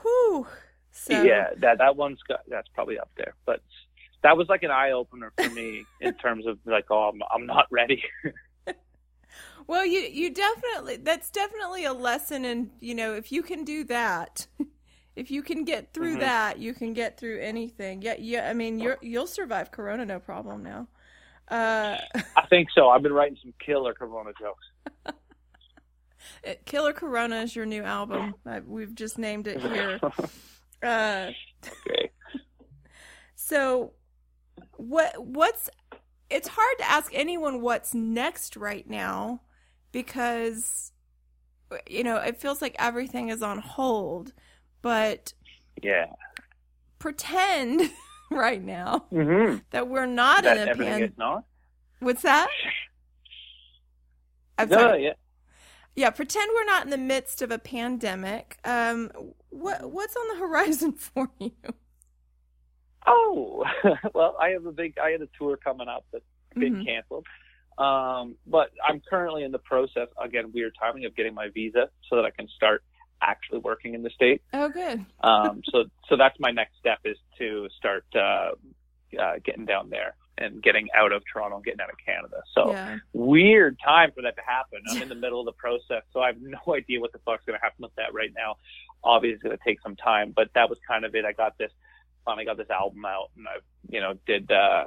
[0.02, 0.48] whew.
[0.92, 3.36] So, yeah, that that one's got that's probably up there.
[3.46, 3.60] But
[4.24, 7.46] that was like an eye opener for me in terms of like, oh, I'm I'm
[7.46, 8.02] not ready.
[9.68, 13.84] Well, you you definitely that's definitely a lesson and you know if you can do
[13.86, 14.48] that,
[15.16, 16.20] if you can get through Mhm.
[16.20, 18.02] that, you can get through anything.
[18.02, 18.50] Yeah, yeah.
[18.50, 20.88] I mean, you're you'll survive Corona no problem now.
[21.54, 21.98] Uh,
[22.36, 22.90] I think so.
[22.90, 24.66] I've been writing some killer Corona jokes.
[26.66, 28.34] Killer Corona is your new album.
[28.46, 30.00] Uh, we've just named it here.
[30.82, 31.32] Uh,
[31.88, 32.12] okay.
[33.36, 33.94] so,
[34.76, 35.70] what what's
[36.30, 39.40] it's hard to ask anyone what's next right now
[39.94, 40.92] because
[41.88, 44.34] you know it feels like everything is on hold.
[44.82, 45.32] But
[45.82, 46.08] Yeah.
[47.00, 47.90] pretend
[48.38, 49.58] right now Mm-hmm.
[49.72, 51.14] that we're not That in a pandemic.
[52.00, 52.50] What's that?
[54.58, 55.06] I'm No, sorry.
[55.06, 55.14] yeah.
[55.96, 58.58] Yeah, pretend we're not in the midst of a pandemic.
[58.66, 59.12] Um,
[59.50, 61.52] what what's on the horizon for you?
[63.06, 63.64] Oh,
[64.14, 64.98] well, I have a big.
[64.98, 66.24] I had a tour coming up that's
[66.56, 66.86] been Mhm.
[66.86, 67.26] canceled.
[67.78, 70.08] Um, but I'm currently in the process.
[70.22, 72.84] Again, weird timing of getting my visa so that I can start
[73.24, 74.42] actually working in the state.
[74.54, 75.06] Oh, good.
[75.24, 78.52] Um, so, so that's my next step is to start, uh,
[79.20, 82.42] uh, getting down there and getting out of Toronto and getting out of Canada.
[82.56, 82.98] So Yeah.
[83.14, 84.80] weird time for that to happen.
[84.90, 87.46] I'm in the middle of the process, so I have no idea what the fuck's
[87.46, 88.56] going to happen with that right now.
[89.04, 91.24] Obviously, it's going to take some time, but that was kind of it.
[91.24, 91.72] I got this,
[92.26, 93.58] finally got this album out, and I,
[93.90, 94.86] you know, did uh,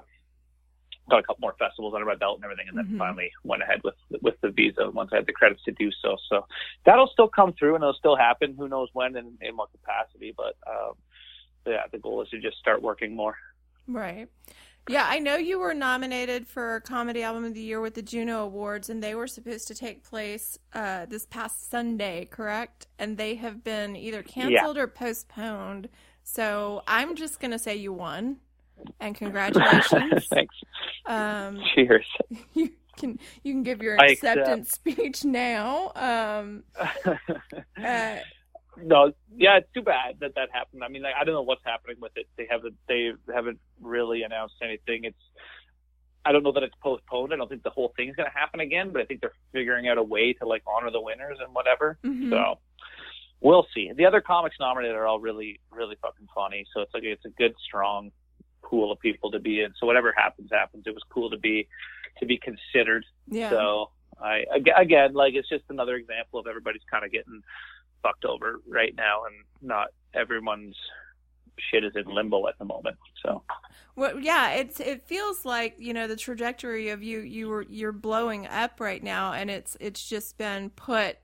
[1.08, 2.98] got a couple more festivals under my belt and everything, and then Mhm.
[2.98, 6.16] finally went ahead with with the visa once I had the credits to do so.
[6.28, 6.46] So
[6.84, 8.54] that'll still come through, and it'll still happen.
[8.56, 10.56] Who knows when and in what capacity, but.
[10.66, 10.94] Um,
[11.66, 13.36] yeah, the goal is to just start working more.
[13.88, 14.28] Right.
[14.88, 18.44] Yeah, I know you were nominated for Comedy Album of the Year with the Juno
[18.44, 22.86] Awards, and they were supposed to take place uh, this past Sunday, correct?
[23.00, 25.88] And they have been either canceled or postponed.
[26.22, 28.36] So I'm just going to say you won,
[29.00, 30.26] and congratulations.
[30.30, 30.54] Thanks.
[31.06, 32.06] um, Cheers.
[32.54, 34.38] you can you can give your I accept.
[34.38, 35.92] acceptance speech now.
[35.94, 36.64] Um,
[37.82, 38.16] uh,
[38.82, 40.82] no, yeah, it's too bad that that happened.
[40.84, 42.26] I mean, like, I don't know what's happening with it.
[42.36, 45.04] They haven't they haven't really announced anything.
[45.04, 45.16] It's
[46.24, 47.32] I don't know that it's postponed.
[47.32, 49.32] I don't think the whole thing is going to happen again, but I think they're
[49.52, 51.98] figuring out a way to like honor the winners and whatever.
[52.04, 52.30] mhm.
[52.30, 52.58] So
[53.40, 53.92] we'll see.
[53.96, 56.64] The other comics nominated are all really, really fucking funny.
[56.74, 58.10] So it's like it's a good, strong
[58.68, 59.72] pool of people to be in.
[59.80, 60.84] So whatever happens, happens.
[60.86, 61.68] It was cool to be
[62.20, 63.04] to be considered.
[63.28, 63.50] yeah.
[63.50, 64.44] So I
[64.78, 67.42] again, like it's just another example of everybody's kind of getting
[68.02, 70.76] fucked over right now, and not everyone's
[71.70, 72.96] shit is in limbo at the moment.
[73.24, 73.42] So
[73.94, 77.92] Well, yeah, it's it feels like you know the trajectory of you you were you're
[77.92, 81.18] blowing up right now, and it's it's just been put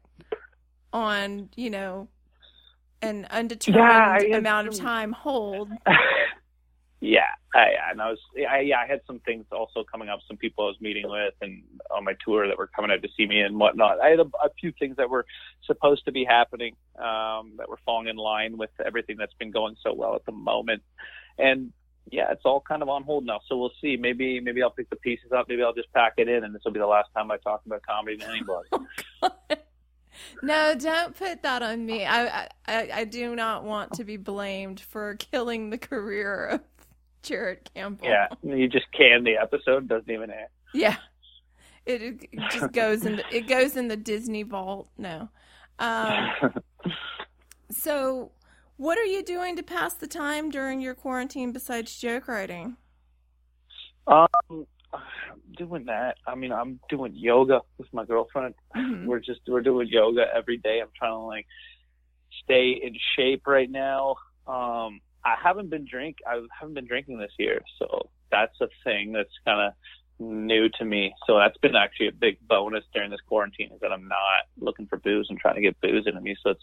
[0.92, 2.08] on you know
[3.02, 5.78] an undetermined Yeah, amount of time hold.
[7.02, 10.36] yeah, I, and I was I, yeah I had some things also coming up, some
[10.36, 13.26] people I was meeting with, and on my tour that were coming out to see
[13.26, 14.00] me and whatnot.
[14.00, 15.26] I had a, a few things that were
[15.66, 19.74] supposed to be happening um, that were falling in line with everything that's been going
[19.82, 20.84] so well at the moment,
[21.38, 21.72] and
[22.08, 23.40] yeah, it's all kind of on hold now.
[23.48, 23.96] So we'll see.
[23.96, 25.48] Maybe maybe I'll pick the pieces up.
[25.48, 27.62] Maybe I'll just pack it in, and this will be the last time I talk
[27.66, 28.68] about comedy to anybody.
[30.42, 32.06] no, don't put that on me.
[32.06, 36.60] I, I I do not want to be blamed for killing the career of
[37.22, 38.06] Jarrett Campbell.
[38.06, 39.88] yeah, you just can the episode.
[39.88, 40.48] Doesn't even air.
[40.74, 40.96] Yeah.
[41.84, 44.88] It, it just goes in the, it goes in the Disney vault.
[44.96, 45.28] No.
[45.78, 46.30] Um,
[47.70, 48.30] so
[48.76, 52.76] what are you doing to pass the time during your quarantine besides joke writing?
[54.06, 54.28] Um,
[55.56, 56.16] doing that.
[56.26, 58.54] I mean, I'm doing yoga with my girlfriend.
[58.76, 59.06] Mhm.
[59.06, 60.80] We're just we're doing yoga every day.
[60.80, 61.46] I'm trying to like
[62.44, 64.16] stay in shape right now.
[64.46, 66.18] Um, I haven't been drink.
[66.26, 69.72] I haven't been drinking this year, so that's a thing that's kind of
[70.18, 71.14] new to me.
[71.26, 74.86] So that's been actually a big bonus during this quarantine is that I'm not looking
[74.86, 76.36] for booze and trying to get booze into me.
[76.42, 76.62] So it's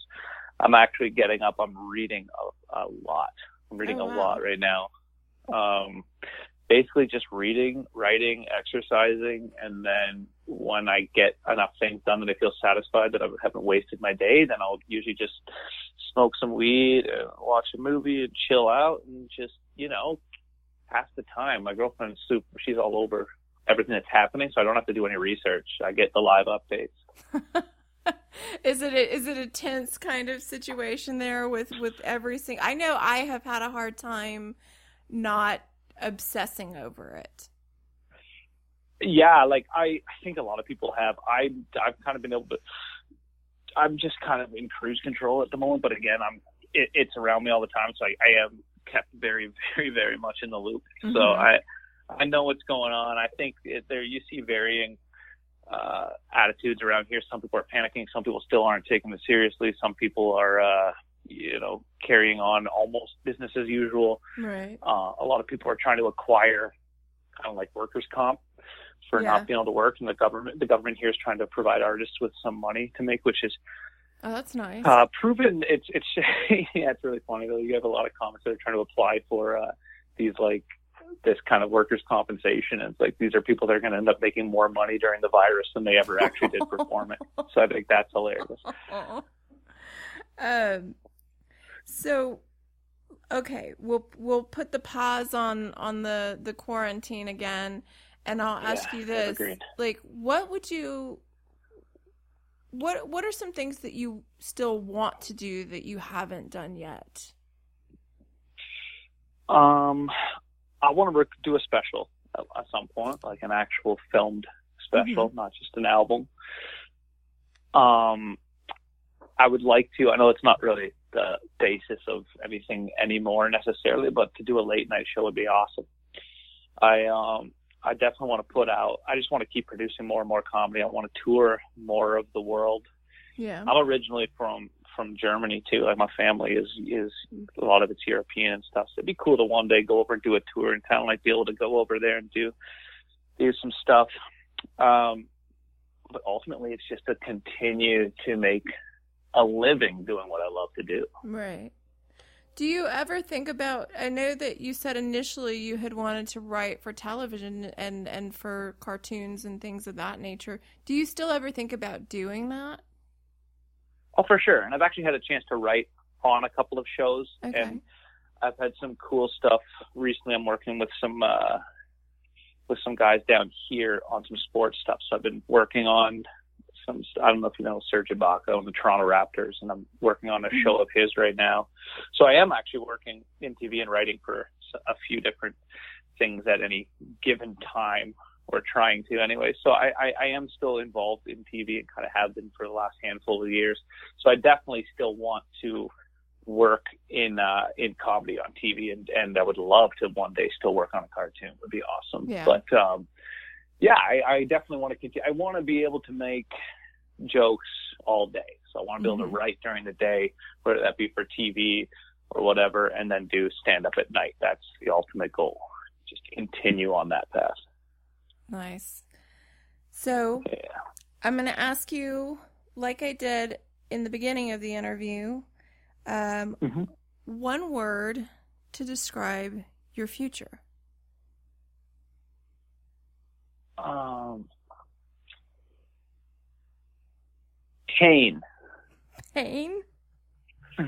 [0.60, 1.56] I'm actually getting up.
[1.58, 2.26] I'm reading
[2.72, 3.30] a, a lot.
[3.70, 4.88] I'm reading Oh, a lot right now.
[5.52, 6.04] Um,
[6.70, 12.34] basically just reading, writing, exercising, and then when I get enough things done that I
[12.34, 15.32] feel satisfied that I haven't wasted my day, then I'll usually just
[16.12, 20.20] smoke some weed, uh, watch a movie, and chill out, and just you know
[20.88, 21.64] pass the time.
[21.64, 23.26] My girlfriend's super; she's all over
[23.68, 25.66] everything that's happening, so I don't have to do any research.
[25.84, 27.64] I get the live updates.
[28.64, 32.64] is it a, is it a tense kind of situation there with with every single
[32.64, 34.54] I know I have had a hard time
[35.08, 35.62] not
[36.00, 37.48] obsessing over it.
[39.00, 41.16] Yeah, like I, I think a lot of people have.
[41.26, 41.50] I,
[41.84, 42.58] I've kind of been able to.
[43.76, 46.40] I'm just kind of in cruise control at the moment, but again, I'm.
[46.74, 50.18] It, it's around me all the time, so I, I am kept very, very, very
[50.18, 50.82] much in the loop.
[51.02, 51.38] So Mhm.
[51.38, 51.58] I,
[52.18, 53.16] I know what's going on.
[53.18, 54.98] I think it, there you see varying
[55.70, 57.22] uh, attitudes around here.
[57.30, 58.06] Some people are panicking.
[58.12, 59.74] Some people still aren't taking it seriously.
[59.80, 60.92] Some people are, uh,
[61.30, 64.78] you know, carrying on almost business as usual Right.
[64.82, 66.74] uh, a lot of people are trying to acquire
[67.36, 68.40] kind of like workers' comp
[69.08, 69.28] for Yeah.
[69.30, 71.82] not being able to work, and the government the government here is trying to provide
[71.82, 73.56] artists with some money to make, which is
[74.22, 74.84] Oh, that's nice.
[74.84, 75.64] uh, proven.
[75.68, 76.06] It's it's
[76.74, 77.56] yeah, it's really funny though.
[77.56, 79.70] You have a lot of comics that are trying to apply for uh,
[80.16, 80.64] these like
[81.24, 83.98] this kind of workers' compensation, and it's like these are people that are going to
[83.98, 87.18] end up making more money during the virus than they ever actually did perform it.
[87.54, 88.60] So I think that's hilarious.
[90.38, 90.94] um
[91.90, 92.40] so
[93.32, 97.82] okay we'll we'll put the pause on on the the quarantine again
[98.26, 99.64] and i'll ask Yeah, you this agreed.
[99.78, 101.20] like what would you
[102.70, 106.76] what what are some things that you still want to do that you haven't done
[106.76, 107.32] yet
[109.48, 110.08] Um,
[110.82, 114.46] I want to do a special at, at some point, like an actual filmed
[114.86, 116.28] special, not just an album.
[117.74, 118.38] Um,
[119.38, 120.10] I would like to.
[120.10, 124.62] I know it's not really the basis of anything anymore necessarily, but to do a
[124.62, 125.86] late night show would be awesome.
[126.80, 127.52] I um
[127.82, 128.98] I definitely want to put out.
[129.08, 130.82] I just want to keep producing more and more comedy.
[130.82, 132.84] I want to tour more of the world.
[133.36, 133.64] Yeah.
[133.66, 135.84] I'm originally from from Germany too.
[135.84, 137.12] Like my family is is
[137.60, 138.86] a lot of it's European and stuff.
[138.88, 141.00] So it'd be cool to one day go over and do a tour and kind
[141.00, 142.52] of like be able to go over there and do
[143.38, 144.08] do some stuff.
[144.78, 145.26] Um,
[146.12, 148.64] but ultimately, it's just to continue to make
[149.34, 151.06] a living doing what I love to do.
[151.24, 151.70] Right.
[152.56, 153.90] Do you ever think about?
[153.98, 158.34] I know that you said initially you had wanted to write for television and and
[158.34, 160.60] for cartoons and things of that nature.
[160.84, 162.80] Do you still ever think about doing that?
[164.18, 164.60] Oh, for sure.
[164.62, 165.88] And I've actually had a chance to write
[166.22, 167.58] on a couple of shows, Okay.
[167.58, 167.80] and
[168.42, 169.60] I've had some cool stuff
[169.94, 170.34] recently.
[170.34, 171.58] I'm working with some uh,
[172.68, 174.98] with some guys down here on some sports stuff.
[175.08, 176.24] So I've been working on
[176.86, 177.02] some.
[177.22, 180.30] I don't know if you know Serge Ibaka and the Toronto Raptors, and I'm working
[180.30, 181.68] on a show of his right now.
[182.14, 184.50] So I am actually working in TV and writing for
[184.86, 185.56] a few different
[186.18, 186.88] things at any
[187.22, 188.14] given time.
[188.52, 189.54] Or trying to anyway.
[189.62, 192.66] So I, I, I am still involved in TV and kind of have been for
[192.66, 193.78] the last handful of years.
[194.18, 195.88] So I definitely still want to
[196.46, 200.50] work in uh, in comedy on TV, and and I would love to one day
[200.56, 201.52] still work on a cartoon.
[201.60, 202.28] Would be awesome.
[202.28, 202.44] Yeah.
[202.44, 203.06] But um,
[203.80, 205.26] yeah, I, I definitely want to continue.
[205.26, 206.46] I want to be able to make
[207.26, 207.66] jokes
[208.06, 208.40] all day.
[208.72, 209.30] So I want to be able Mhm.
[209.30, 211.88] to write during the day, whether that be for TV
[212.30, 214.36] or whatever, and then do stand up at night.
[214.40, 215.60] That's the ultimate goal.
[216.08, 217.50] Just continue on that path.
[218.48, 219.04] Nice.
[219.90, 220.78] So Yeah.
[221.22, 222.38] I'm going to ask you,
[222.76, 223.58] like I did
[223.90, 225.42] in the beginning of the interview,
[226.06, 226.88] um, Mhm.
[227.26, 228.28] one word
[228.72, 229.64] to describe
[229.94, 230.60] your future.
[233.84, 234.44] Um,
[237.98, 238.40] Kane.
[239.34, 239.82] Pain,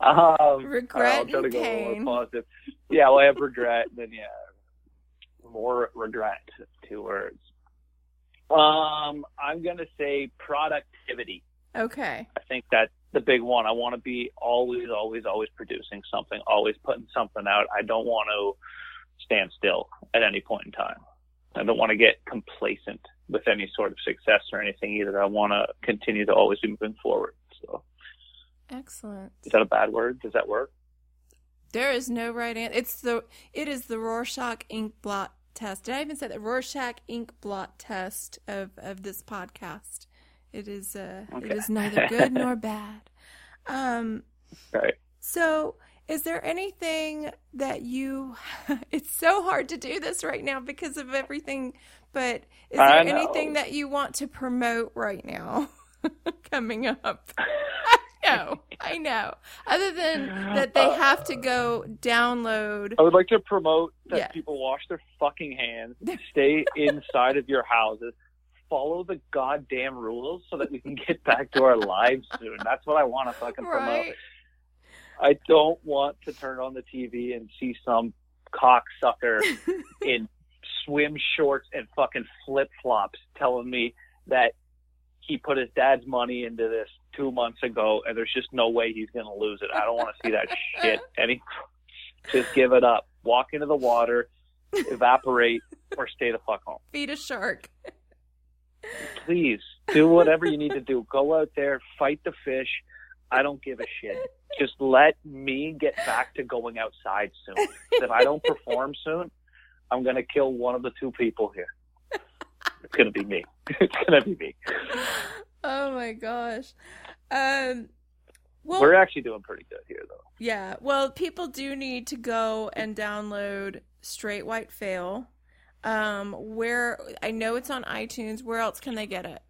[0.00, 2.02] um, Regret I'll try to and go a little pain.
[2.02, 2.44] more positive.
[2.90, 4.24] Yeah, well, I have regret, and then yeah,
[5.50, 6.38] more regret.
[6.88, 7.38] Two words.
[8.50, 11.42] Um, I'm gonna say productivity.
[11.76, 12.28] okay.
[12.36, 13.64] I think that's the big one.
[13.64, 17.66] I want to be always, always, always producing something, always putting something out.
[17.74, 20.96] I don't want to stand still at any point in time.
[21.58, 25.20] I don't want to get complacent with any sort of success or anything either.
[25.22, 27.34] I want to continue to always be moving forward.
[27.62, 27.82] So,
[28.70, 29.32] Excellent.
[29.44, 30.20] is that a bad word?
[30.20, 30.70] Does that work?
[31.72, 32.78] There is no right answer.
[32.78, 35.84] It's the it is the Rorschach ink blot test.
[35.84, 40.06] Did I even say the Rorschach ink blot test of of this podcast?
[40.52, 41.54] It is uh it Okay.
[41.54, 43.10] is neither good nor bad.
[43.66, 44.22] Um
[44.72, 44.94] Right.
[45.20, 45.76] so
[46.08, 48.34] is there anything that you
[48.90, 51.74] it's so hard to do this right now because of everything,
[52.12, 55.68] but is there anything that you want to promote right now
[56.50, 57.30] coming up?
[58.24, 59.34] I know, I know.
[59.66, 64.16] Other than that they uh, have to go download I would like to promote that
[64.18, 64.28] Yeah.
[64.28, 65.96] people wash their fucking hands,
[66.30, 68.12] stay inside of your houses,
[68.68, 72.56] follow the goddamn rules so that we can get back to our lives soon.
[72.64, 74.06] That's what I want to fucking promote.
[75.20, 78.12] I don't want to turn on the TV and see some
[78.52, 79.40] cocksucker
[80.04, 80.28] in
[80.84, 83.94] swim shorts and fucking flip flops telling me
[84.26, 84.52] that
[85.20, 88.92] he put his dad's money into this two months ago and there's just no way
[88.92, 89.68] he's going to lose it.
[89.74, 90.48] I don't want to see that
[90.82, 91.00] shit.
[91.18, 91.42] Any,
[92.32, 93.06] just give it up.
[93.24, 94.28] Walk into the water,
[94.72, 95.60] evaporate,
[95.96, 96.78] or stay the fuck home.
[96.92, 97.68] Feed a shark.
[99.26, 99.60] Please
[99.92, 101.06] do whatever you need to do.
[101.10, 102.68] Go out there, fight the fish.
[103.30, 104.16] I don't give a shit.
[104.58, 107.66] Just let me get back to going outside soon.
[107.92, 109.30] If I don't perform soon,
[109.90, 111.68] I'm gonna kill one of the two people here.
[112.84, 113.44] It's gonna be me.
[113.80, 114.54] It's gonna be me.
[115.62, 116.72] Oh my gosh.
[117.30, 117.88] Um
[118.64, 120.24] well We're actually doing pretty good here, though.
[120.38, 125.26] yeah, well people do need to go and download Straight White Fail.
[125.84, 129.40] Um where I know it's on iTunes, where else can they get it?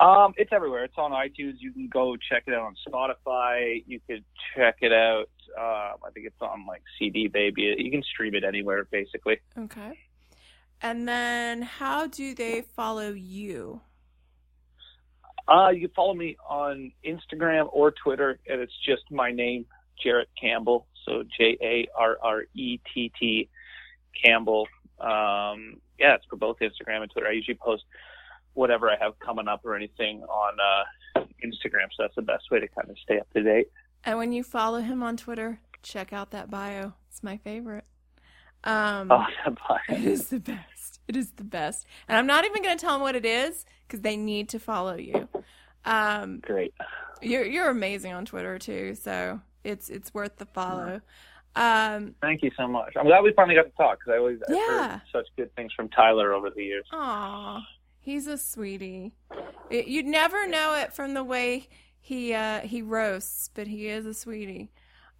[0.00, 0.84] Um, it's everywhere.
[0.84, 1.56] It's on iTunes.
[1.58, 3.84] You can go check it out on Spotify.
[3.86, 4.24] You could
[4.56, 5.28] check it out.
[5.58, 7.74] Um, I think it's on like CD Baby.
[7.78, 9.40] You can stream it anywhere, basically.
[9.58, 9.98] Okay.
[10.80, 13.82] And then how do they follow you?
[15.46, 19.66] Uh, you can follow me on Instagram or Twitter, and it's just my name,
[20.02, 20.86] Jarrett Campbell.
[21.04, 23.48] So J A R R E T T
[24.24, 24.66] Campbell.
[24.98, 27.28] Um, yeah, it's for both Instagram and Twitter.
[27.28, 27.84] I usually post
[28.54, 32.60] whatever I have coming up or anything on uh, Instagram, so that's the best way
[32.60, 33.68] to kind of stay up to date.
[34.04, 36.92] And when you follow him on Twitter, check out that bio.
[37.08, 37.84] It's my favorite.
[38.64, 39.26] Um Oh,
[39.88, 41.00] It is the best.
[41.08, 41.86] It is the best.
[42.08, 44.58] And I'm not even going to tell them what it is because they need to
[44.58, 45.28] follow you.
[45.84, 46.74] Um, great.
[47.22, 51.00] you're you're amazing on Twitter too, so it's it's worth the follow.
[51.56, 52.92] Um, Thank you so much.
[52.98, 55.72] I'm glad we finally got to talk because I always I've heard such good things
[55.74, 56.84] from Tyler over the years.
[56.92, 57.60] Aw,
[58.00, 59.12] he's a sweetie.
[59.70, 61.68] It, you'd never know it from the way
[62.00, 64.70] he uh, he roasts, but he is a sweetie.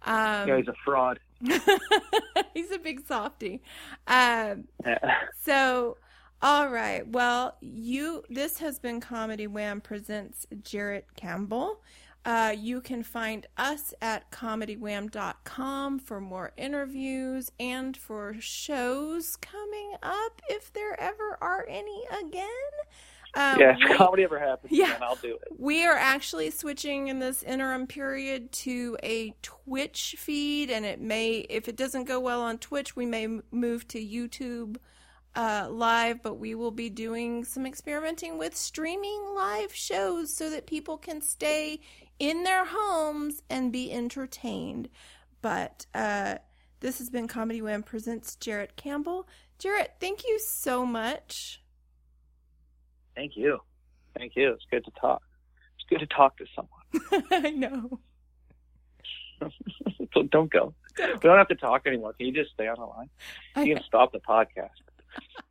[0.03, 1.19] Um, yeah, he's a fraud.
[2.53, 3.61] he's a big softy.
[4.07, 4.97] Um, Yeah.
[5.41, 5.97] so,
[6.41, 7.07] all right.
[7.07, 8.23] Well, you.
[8.29, 11.81] This has been Comedy Wham presents Jarrett Campbell.
[12.23, 20.41] Uh, you can find us at comedywham.com for more interviews and for shows coming up,
[20.49, 22.47] if there ever are any again.
[23.33, 24.91] Um, yeah, if comedy ever happens, Yeah.
[24.91, 25.47] then I'll do it.
[25.57, 31.37] we are actually switching in this interim period to a Twitch feed, and it may,
[31.49, 34.75] if it doesn't go well on Twitch, we may move to YouTube
[35.33, 40.67] uh, live, but we will be doing some experimenting with streaming live shows so that
[40.67, 41.79] people can stay
[42.21, 44.89] in their homes and be entertained.
[45.41, 46.35] But uh,
[46.79, 49.27] this has been Comedy Wham presents Jarrett Campbell.
[49.57, 51.63] Jarrett, thank you so much.
[53.15, 53.57] Thank you.
[54.15, 54.51] Thank you.
[54.51, 55.23] It's good to talk.
[55.79, 57.25] It's good to talk to someone.
[57.31, 57.99] I know.
[60.13, 60.73] So don't go.
[60.99, 62.11] We don't have to talk anymore.
[62.13, 63.09] Can you just stay on the line?
[63.65, 64.69] You can stop the podcast.